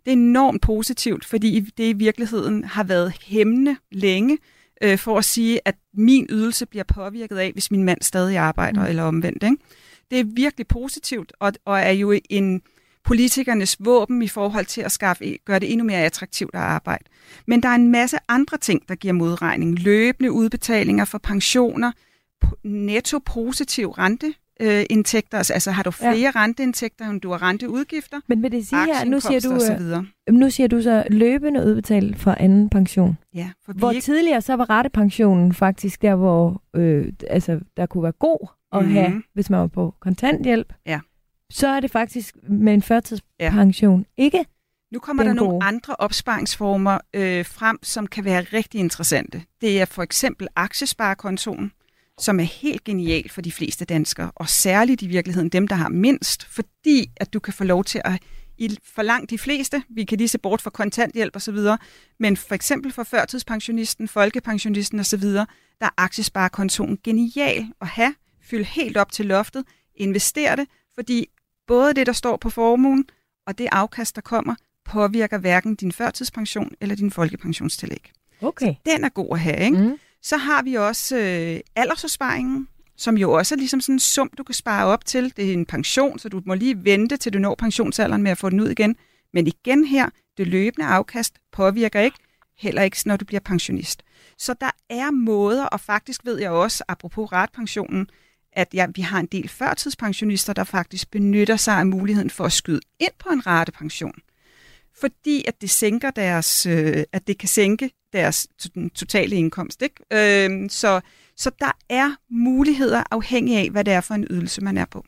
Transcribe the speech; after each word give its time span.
Det 0.05 0.11
er 0.11 0.15
enormt 0.15 0.61
positivt, 0.61 1.25
fordi 1.25 1.59
det 1.59 1.83
i 1.83 1.93
virkeligheden 1.93 2.63
har 2.63 2.83
været 2.83 3.13
hæmmende 3.25 3.75
længe, 3.91 4.37
øh, 4.83 4.97
for 4.97 5.17
at 5.17 5.25
sige, 5.25 5.59
at 5.65 5.75
min 5.93 6.27
ydelse 6.29 6.65
bliver 6.65 6.83
påvirket 6.83 7.37
af, 7.37 7.51
hvis 7.51 7.71
min 7.71 7.83
mand 7.83 8.01
stadig 8.01 8.37
arbejder, 8.37 8.81
Mm. 8.81 8.87
eller 8.87 9.03
omvendt. 9.03 9.43
Ikke? 9.43 9.57
Det 10.11 10.19
er 10.19 10.23
virkelig 10.23 10.67
positivt, 10.67 11.33
og, 11.39 11.53
og 11.65 11.79
er 11.79 11.91
jo 11.91 12.19
en 12.29 12.61
politikernes 13.03 13.77
våben 13.79 14.21
i 14.21 14.27
forhold 14.27 14.65
til 14.65 14.81
at 14.81 14.91
skaffe, 14.91 15.37
gøre 15.45 15.59
det 15.59 15.71
endnu 15.71 15.85
mere 15.85 15.99
attraktivt 15.99 16.55
at 16.55 16.61
arbejde. 16.61 17.03
Men 17.47 17.63
der 17.63 17.69
er 17.69 17.75
en 17.75 17.87
masse 17.91 18.17
andre 18.27 18.57
ting, 18.57 18.89
der 18.89 18.95
giver 18.95 19.13
modregning. 19.13 19.79
Løbende 19.79 20.31
udbetalinger 20.31 21.05
for 21.05 21.17
pensioner, 21.17 21.91
netto 22.63 23.19
positiv 23.19 23.89
rente, 23.89 24.33
øh, 24.61 24.83
indtægter, 24.89 25.37
altså, 25.37 25.53
altså 25.53 25.71
har 25.71 25.83
du 25.83 25.91
flere 25.91 26.15
ja. 26.17 26.31
renteindtægter, 26.35 27.09
end 27.09 27.21
du 27.21 27.29
har 27.31 27.41
renteudgifter, 27.41 28.19
Men 28.27 28.43
vil 28.43 28.51
det 28.51 28.67
sige 28.67 28.85
her, 28.85 29.05
nu 29.05 29.19
siger, 29.19 29.39
du, 29.39 29.59
så 29.59 29.73
øh, 29.73 29.79
videre. 29.79 30.05
nu 30.31 30.49
siger 30.49 30.67
du 30.67 30.81
så 30.81 31.03
løbende 31.09 31.65
udbetalt 31.65 32.19
fra 32.19 32.35
anden 32.39 32.69
pension. 32.69 33.17
Ja, 33.35 33.49
for 33.65 33.73
Hvor 33.73 33.91
ikke, 33.91 34.03
tidligere 34.03 34.41
så 34.41 34.53
var 34.53 34.69
rettepensionen 34.69 35.53
faktisk 35.53 36.01
der, 36.01 36.15
hvor 36.15 36.61
øh, 36.75 37.05
altså, 37.29 37.59
der 37.77 37.85
kunne 37.85 38.03
være 38.03 38.11
god 38.11 38.47
at 38.73 38.83
Mhm. 38.85 38.91
have, 38.93 39.23
hvis 39.33 39.49
man 39.49 39.59
var 39.59 39.67
på 39.67 39.93
kontanthjælp. 39.99 40.73
Ja. 40.85 40.99
Så 41.51 41.67
er 41.67 41.79
det 41.79 41.91
faktisk 41.91 42.35
med 42.43 42.73
en 42.73 42.81
førtidspension 42.81 44.05
ja. 44.17 44.23
ikke. 44.23 44.45
Nu 44.91 44.99
kommer 44.99 45.23
Den 45.23 45.29
der 45.29 45.35
nogle 45.35 45.51
gode. 45.51 45.65
andre 45.65 45.95
opsparingsformer 45.99 46.97
øh, 47.13 47.45
frem, 47.45 47.79
som 47.83 48.07
kan 48.07 48.25
være 48.25 48.41
rigtig 48.41 48.79
interessante. 48.79 49.43
Det 49.61 49.81
er 49.81 49.85
for 49.85 50.03
eksempel 50.03 50.47
aktiesparekontoen, 50.55 51.71
som 52.19 52.39
er 52.39 52.43
helt 52.43 52.83
genial 52.83 53.29
for 53.29 53.41
de 53.41 53.51
fleste 53.51 53.85
danskere, 53.85 54.31
og 54.35 54.49
særligt 54.49 55.01
i 55.01 55.07
virkeligheden 55.07 55.49
dem, 55.49 55.67
der 55.67 55.75
har 55.75 55.89
mindst, 55.89 56.45
fordi 56.45 57.11
at 57.17 57.33
du 57.33 57.39
kan 57.39 57.53
få 57.53 57.63
lov 57.63 57.83
til 57.83 58.01
at, 58.05 58.21
i 58.57 58.77
for 58.95 59.01
langt 59.01 59.29
de 59.29 59.37
fleste, 59.37 59.83
vi 59.89 60.03
kan 60.03 60.17
lige 60.17 60.27
se 60.27 60.37
bort 60.37 60.61
fra 60.61 60.69
kontanthjælp 60.69 61.35
osv., 61.35 61.57
men 62.19 62.37
for 62.37 62.55
eksempel 62.55 62.91
for 62.91 63.03
førtidspensionisten, 63.03 64.07
folkepensionisten 64.07 64.99
osv., 64.99 65.23
der 65.23 65.85
er 65.85 65.89
aktiesparekontoen 65.97 66.97
genial 67.03 67.65
at 67.81 67.87
have, 67.87 68.15
fylde 68.41 68.63
helt 68.63 68.97
op 68.97 69.11
til 69.11 69.25
loftet, 69.25 69.63
investere 69.95 70.55
det, 70.55 70.67
fordi 70.95 71.27
både 71.71 71.93
det, 71.93 72.07
der 72.07 72.13
står 72.13 72.37
på 72.37 72.49
formuen, 72.49 73.05
og 73.47 73.57
det 73.57 73.67
afkast, 73.71 74.15
der 74.15 74.21
kommer, 74.21 74.55
påvirker 74.85 75.37
hverken 75.37 75.75
din 75.75 75.91
førtidspension 75.91 76.71
eller 76.81 76.95
din 76.95 77.11
folkepensionstillæg. 77.11 78.11
Okay. 78.41 78.75
Den 78.85 79.03
er 79.03 79.09
god 79.09 79.27
at 79.31 79.39
have, 79.39 79.59
ikke? 79.65 79.77
Mm. 79.77 79.97
Så 80.21 80.37
har 80.37 80.63
vi 80.63 80.75
også 80.75 81.17
øh, 81.17 81.59
aldersopsparingen, 81.75 82.67
som 82.97 83.17
jo 83.17 83.31
også 83.31 83.55
er 83.55 83.57
ligesom 83.57 83.81
sådan 83.81 83.95
en 83.95 83.99
sum, 83.99 84.31
du 84.37 84.43
kan 84.43 84.55
spare 84.55 84.85
op 84.85 85.05
til. 85.05 85.33
Det 85.37 85.49
er 85.49 85.53
en 85.53 85.65
pension, 85.65 86.19
så 86.19 86.29
du 86.29 86.41
må 86.45 86.53
lige 86.53 86.83
vente, 86.85 87.17
til 87.17 87.33
du 87.33 87.39
når 87.39 87.55
pensionsalderen 87.55 88.23
med 88.23 88.31
at 88.31 88.37
få 88.37 88.49
den 88.49 88.59
ud 88.59 88.69
igen. 88.69 88.95
Men 89.33 89.47
igen 89.47 89.85
her, 89.85 90.09
det 90.37 90.47
løbende 90.47 90.87
afkast 90.87 91.33
påvirker 91.51 91.99
ikke. 91.99 92.17
heller 92.57 92.81
ikke 92.81 92.97
når 93.05 93.17
du 93.17 93.25
bliver 93.25 93.39
pensionist. 93.39 94.03
Så 94.37 94.55
der 94.61 94.71
er 94.89 95.11
måder, 95.11 95.65
og 95.65 95.79
faktisk 95.79 96.25
ved 96.25 96.39
jeg 96.39 96.51
også, 96.51 96.83
apropos 96.87 97.31
retpensionen, 97.31 98.07
at 98.53 98.73
ja, 98.73 98.87
vi 98.95 99.01
har 99.01 99.19
en 99.19 99.25
del 99.25 99.49
førtidspensionister, 99.49 100.53
der 100.53 100.63
faktisk 100.63 101.11
benytter 101.11 101.55
sig 101.55 101.73
af 101.73 101.85
muligheden 101.85 102.29
for 102.29 102.43
at 102.43 102.51
skyde 102.51 102.79
ind 102.99 103.11
på 103.19 103.29
en 103.29 103.47
ratepension. 103.47 104.15
Fordi 104.99 105.45
at 105.47 105.61
det 105.61 105.69
sænker 105.69 106.11
deres, 106.11 106.65
øh, 106.65 107.03
at 107.11 107.27
det 107.27 107.37
kan 107.37 107.49
sænke 107.49 107.91
deres 108.13 108.47
den 108.75 108.89
totale 108.89 109.35
indkomst. 109.35 109.81
Ikke? 109.81 109.95
Øh, 110.11 110.69
så, 110.69 111.01
så 111.37 111.51
der 111.59 111.71
er 111.89 112.15
muligheder 112.29 113.03
afhængig 113.11 113.57
af, 113.57 113.69
hvad 113.69 113.83
det 113.83 113.93
er 113.93 114.01
for 114.01 114.13
en 114.13 114.27
ydelse, 114.29 114.61
man 114.61 114.77
er 114.77 114.85
på. 114.85 115.05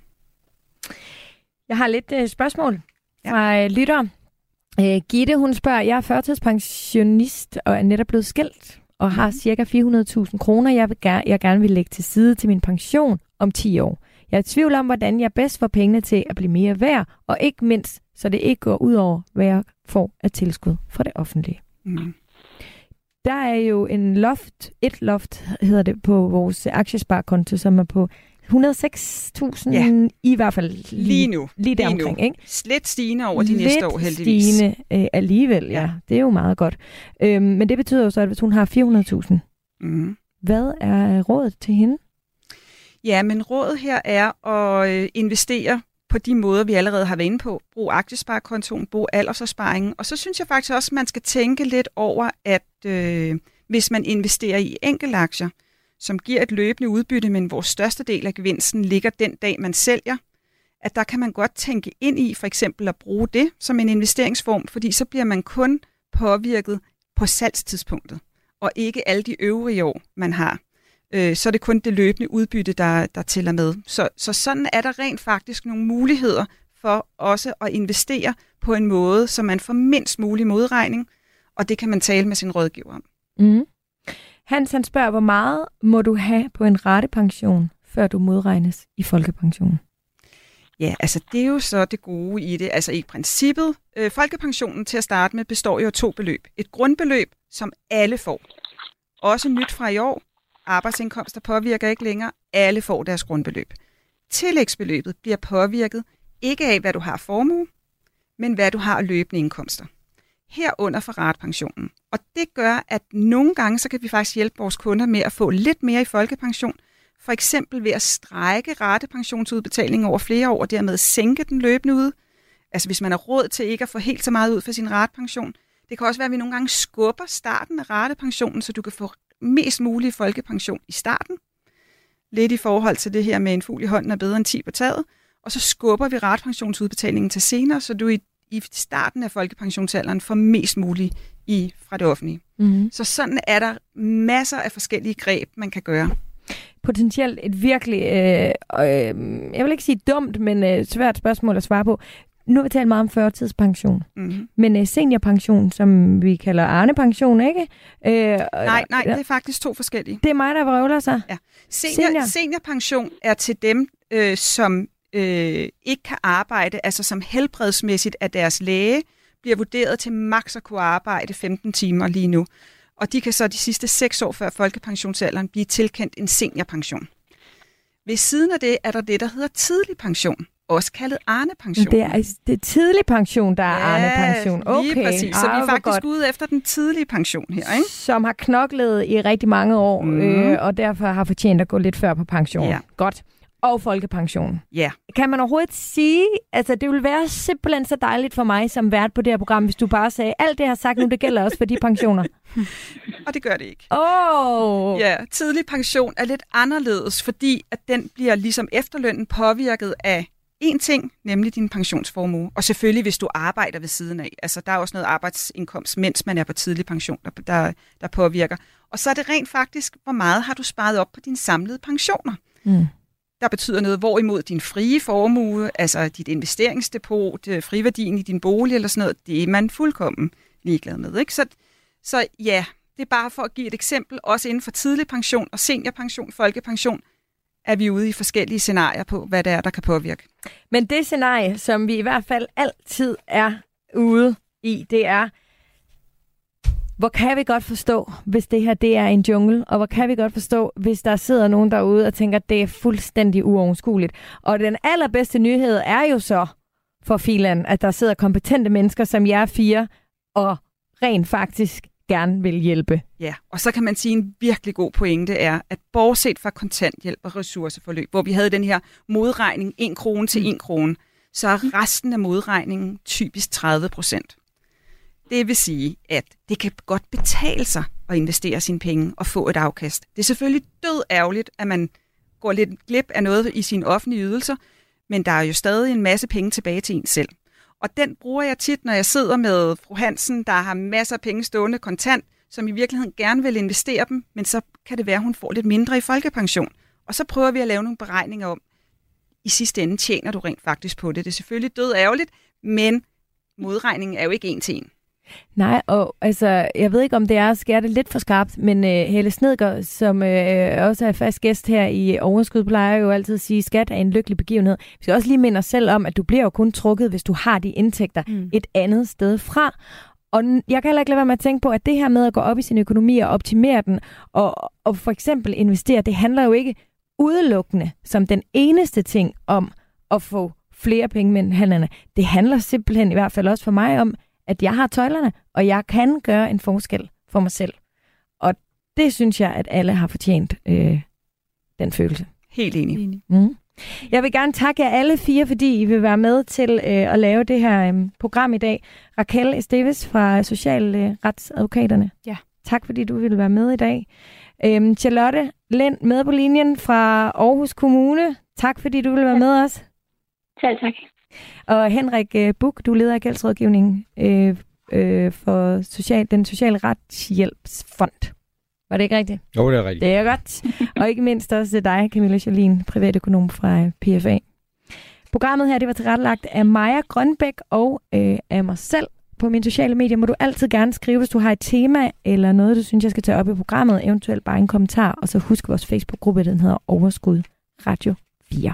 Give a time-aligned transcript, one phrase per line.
[1.69, 2.81] Jeg har lidt øh, spørgsmål
[3.27, 3.67] fra ja.
[3.67, 4.05] lytter.
[4.79, 9.63] Øh, Gitte, hun spørger, jeg er førtidspensionist og er netop blevet skilt og har cirka
[9.63, 13.51] 400.000 kroner, jeg, vil gerne, jeg gerne vil lægge til side til min pension om
[13.51, 14.03] 10 år.
[14.31, 17.07] Jeg er i tvivl om, hvordan jeg bedst får pengene til at blive mere værd,
[17.27, 21.03] og ikke mindst, så det ikke går ud over, hvad jeg får af tilskud fra
[21.03, 21.61] det offentlige.
[21.85, 22.13] Mm.
[23.25, 28.07] Der er jo en loft, et loft hedder det, på vores aktiesparekonto, som er på
[28.49, 30.07] 106.000 ja.
[30.23, 31.49] i hvert fald lige, lige nu.
[31.57, 32.37] Lige der omkring, ikke?
[32.45, 34.43] Slet stigende over de Lidt næste år, heldigvis.
[34.43, 35.81] stigende øh, alligevel, ja.
[35.81, 35.89] ja.
[36.09, 36.77] Det er jo meget godt.
[37.21, 38.65] Øhm, men det betyder jo så, at hvis hun har
[39.31, 39.37] 400.000,
[39.81, 40.17] mm.
[40.41, 41.97] hvad er rådet til hende?
[43.03, 47.25] Ja, men rådet her er at øh, investere på de måder, vi allerede har været
[47.25, 47.61] inde på.
[47.73, 49.93] Brug aktiesparekontoen, brug aldersopsparingen.
[49.97, 53.35] Og så synes jeg faktisk også, at man skal tænke lidt over, at øh,
[53.69, 55.49] hvis man investerer i enkeltaktier,
[56.03, 59.73] som giver et løbende udbytte, men hvor største del af gevinsten ligger den dag, man
[59.73, 60.17] sælger,
[60.81, 63.89] at der kan man godt tænke ind i for eksempel at bruge det som en
[63.89, 65.79] investeringsform, fordi så bliver man kun
[66.11, 66.79] påvirket
[67.15, 68.19] på salgstidspunktet,
[68.61, 70.59] og ikke alle de øvrige år, man har.
[71.13, 73.73] Øh, så er det kun det løbende udbytte, der, der tæller med.
[73.87, 76.45] Så, så sådan er der rent faktisk nogle muligheder
[76.81, 81.07] for også at investere på en måde, så man får mindst mulig modregning,
[81.55, 83.03] og det kan man tale med sin rådgiver om.
[83.39, 83.65] Mm.
[84.45, 89.03] Hans han spørger, hvor meget må du have på en ratepension, før du modregnes i
[89.03, 89.79] folkepensionen?
[90.79, 92.69] Ja, altså det er jo så det gode i det.
[92.73, 96.47] Altså i princippet, øh, folkepensionen til at starte med består jo af to beløb.
[96.57, 98.41] Et grundbeløb, som alle får.
[99.21, 100.21] Også nyt fra i år.
[100.65, 102.31] Arbejdsindkomster påvirker ikke længere.
[102.53, 103.73] Alle får deres grundbeløb.
[104.29, 106.03] Tillægsbeløbet bliver påvirket
[106.41, 107.67] ikke af, hvad du har formue,
[108.39, 109.85] men hvad du har løbende indkomster
[110.53, 111.89] herunder for ratepensionen.
[112.11, 115.31] Og det gør, at nogle gange så kan vi faktisk hjælpe vores kunder med at
[115.31, 116.73] få lidt mere i folkepension,
[117.19, 122.11] for eksempel ved at strække ratepensionsudbetalingen over flere år, og dermed sænke den løbende ud.
[122.71, 124.91] Altså hvis man har råd til ikke at få helt så meget ud for sin
[124.91, 125.53] ratepension.
[125.89, 128.91] Det kan også være, at vi nogle gange skubber starten af ratepensionen, så du kan
[128.91, 131.37] få mest mulig folkepension i starten.
[132.31, 134.63] Lidt i forhold til det her med en fugl i hånden er bedre end 10
[134.63, 135.03] på taget.
[135.43, 138.19] Og så skubber vi ratepensionsudbetalingen til senere, så du i
[138.53, 141.15] i starten af folkepensionsalderen får mest muligt
[141.47, 142.39] i, fra det offentlige.
[142.59, 142.89] Mm.
[142.91, 146.09] Så sådan er der masser af forskellige greb, man kan gøre.
[146.83, 151.63] Potentielt et virkelig, øh, øh, jeg vil ikke sige dumt, men øh, svært spørgsmål at
[151.63, 151.99] svare på.
[152.45, 154.49] Nu har vi talt meget om førtidspension, mm-hmm.
[154.55, 157.67] men øh, seniorpension, som vi kalder Arne-pension, ikke?
[158.05, 158.13] Øh,
[158.53, 160.19] nej, nej, det er faktisk to forskellige.
[160.23, 161.21] Det er mig, der vrøvler sig.
[161.29, 161.37] Ja.
[161.69, 162.25] Senior, Senior.
[162.25, 168.61] Seniorpension er til dem, øh, som øh, ikke kan arbejde, altså som helbredsmæssigt af deres
[168.61, 169.03] læge,
[169.41, 172.45] bliver vurderet til maks at kunne arbejde 15 timer lige nu.
[172.97, 177.07] Og de kan så de sidste seks år før folkepensionsalderen blive tilkendt en seniorpension.
[178.05, 181.91] Ved siden af det er der det, der hedder tidlig pension, også kaldet Arne-pension.
[181.91, 184.63] Det er, det er tidlig pension, der er ja, Arne-pension.
[184.65, 184.93] Okay.
[184.93, 185.35] lige præcis.
[185.35, 186.03] Så ah, vi er faktisk godt.
[186.03, 187.73] ude efter den tidlige pension her.
[187.77, 187.89] Ikke?
[187.89, 190.21] Som har knoklet i rigtig mange år, mm.
[190.21, 192.67] øh, og derfor har fortjent at gå lidt før på pension.
[192.67, 192.79] Ja.
[192.97, 193.23] Godt
[193.63, 194.61] og folkepension.
[194.71, 194.91] Ja.
[195.15, 199.13] Kan man overhovedet sige, altså det ville være simpelthen så dejligt for mig som vært
[199.13, 201.19] på det her program, hvis du bare sagde, alt det, jeg har sagt nu, det
[201.19, 202.23] gælder også for de pensioner.
[203.27, 203.87] og det gør det ikke.
[203.91, 204.93] Åh!
[204.93, 204.99] Oh.
[204.99, 210.27] Ja, tidlig pension er lidt anderledes, fordi at den bliver ligesom efterlønnen påvirket af
[210.59, 212.51] en ting, nemlig din pensionsformue.
[212.55, 214.29] Og selvfølgelig, hvis du arbejder ved siden af.
[214.43, 218.07] Altså, der er også noget arbejdsindkomst, mens man er på tidlig pension, der, der, der
[218.07, 218.57] påvirker.
[218.91, 221.79] Og så er det rent faktisk, hvor meget har du sparet op på dine samlede
[221.79, 222.33] pensioner.
[222.63, 222.87] Mm
[223.43, 228.75] der betyder noget, hvorimod din frie formue, altså dit investeringsdepot, øh, friværdien i din bolig
[228.75, 230.31] eller sådan noget, det er man fuldkommen
[230.63, 231.17] ligeglad med.
[231.17, 231.33] Ikke?
[231.33, 231.45] Så,
[232.03, 232.65] så ja,
[232.97, 236.31] det er bare for at give et eksempel, også inden for tidlig pension og seniorpension,
[236.31, 237.01] folkepension,
[237.65, 240.23] er vi ude i forskellige scenarier på, hvad det er, der kan påvirke.
[240.71, 243.53] Men det scenarie, som vi i hvert fald altid er
[243.95, 245.29] ude i, det er,
[247.03, 250.09] hvor kan vi godt forstå, hvis det her det er en jungle, og hvor kan
[250.09, 254.13] vi godt forstå, hvis der sidder nogen derude og tænker, at det er fuldstændig uoverskueligt.
[254.41, 256.47] Og den allerbedste nyhed er jo så
[257.03, 259.87] for filan, at der sidder kompetente mennesker som jer fire,
[260.35, 260.57] og
[261.01, 263.01] rent faktisk gerne vil hjælpe.
[263.19, 266.49] Ja, og så kan man sige, at en virkelig god pointe er, at bortset fra
[266.49, 268.79] kontanthjælp og ressourceforløb, hvor vi havde den her
[269.09, 270.95] modregning 1 krone til 1 krone,
[271.33, 274.35] så er resten af modregningen typisk 30 procent.
[275.29, 279.49] Det vil sige, at det kan godt betale sig at investere sine penge og få
[279.49, 280.05] et afkast.
[280.15, 281.89] Det er selvfølgelig død ærgerligt, at man
[282.39, 284.55] går lidt glip af noget i sine offentlige ydelser,
[285.09, 287.29] men der er jo stadig en masse penge tilbage til en selv.
[287.81, 291.21] Og den bruger jeg tit, når jeg sidder med fru Hansen, der har masser af
[291.21, 295.15] penge stående kontant, som i virkeligheden gerne vil investere dem, men så kan det være,
[295.15, 296.69] at hun får lidt mindre i folkepension.
[297.07, 298.61] Og så prøver vi at lave nogle beregninger om,
[299.45, 301.25] i sidste ende tjener du rent faktisk på det.
[301.25, 302.31] Det er selvfølgelig død ærgerligt,
[302.63, 303.05] men
[303.57, 304.89] modregningen er jo ikke en til en.
[305.55, 308.57] Nej, og altså, jeg ved ikke, om det er at skære det lidt for skarpt,
[308.57, 313.11] men uh, Helle Snedger, som uh, også er fast gæst her i Overskud, plejer jo
[313.11, 314.77] altid at sige, at skat er en lykkelig begivenhed.
[314.79, 317.23] Vi skal også lige minde os selv om, at du bliver jo kun trukket, hvis
[317.23, 318.49] du har de indtægter mm.
[318.53, 319.75] et andet sted fra.
[320.31, 322.25] Og jeg kan heller ikke lade være med at tænke på, at det her med
[322.25, 323.99] at gå op i sin økonomi og optimere den,
[324.33, 326.75] og, og for eksempel investere, det handler jo ikke
[327.19, 329.71] udelukkende som den eneste ting om
[330.11, 331.87] at få flere penge mellem hænderne.
[332.15, 334.15] Det handler simpelthen i hvert fald også for mig om,
[334.47, 337.73] at jeg har tøjlerne, og jeg kan gøre en forskel for mig selv.
[338.39, 338.55] Og
[338.97, 341.01] det synes jeg, at alle har fortjent øh,
[341.79, 342.25] den følelse.
[342.51, 343.21] Helt enig.
[343.29, 343.55] Mm.
[344.11, 347.19] Jeg vil gerne takke jer alle fire, fordi I vil være med til øh, at
[347.19, 348.83] lave det her øh, program i dag.
[349.17, 352.11] Raquel Esteves fra Socialretsadvokaterne.
[352.25, 352.37] Ja.
[352.63, 354.07] Tak fordi du ville være med i dag.
[354.65, 358.35] Øhm, Charlotte Lind med på linjen fra Aarhus Kommune.
[358.57, 359.85] Tak fordi du ville være med os.
[360.61, 360.93] Selv tak.
[361.67, 364.57] Og Henrik øh, Buk, du leder af gældsrådgivning øh,
[364.91, 368.33] øh, for social, den sociale retshjælpsfond.
[368.89, 369.41] Var det ikke rigtigt?
[369.55, 370.01] Jo, det er rigtigt.
[370.01, 370.63] Det er godt.
[371.01, 374.37] og ikke mindst også dig, Camilla Jolin, privatøkonom fra øh, PFA.
[375.31, 379.07] Programmet her det var tilrettelagt af Maja Grønbæk og øh, af mig selv.
[379.39, 382.51] På mine sociale medier må du altid gerne skrive, hvis du har et tema eller
[382.51, 384.05] noget, du synes, jeg skal tage op i programmet.
[384.05, 385.11] Eventuelt bare en kommentar.
[385.21, 387.41] Og så husk vores Facebook-gruppe, den hedder Overskud
[387.87, 388.13] Radio
[388.51, 388.73] 4.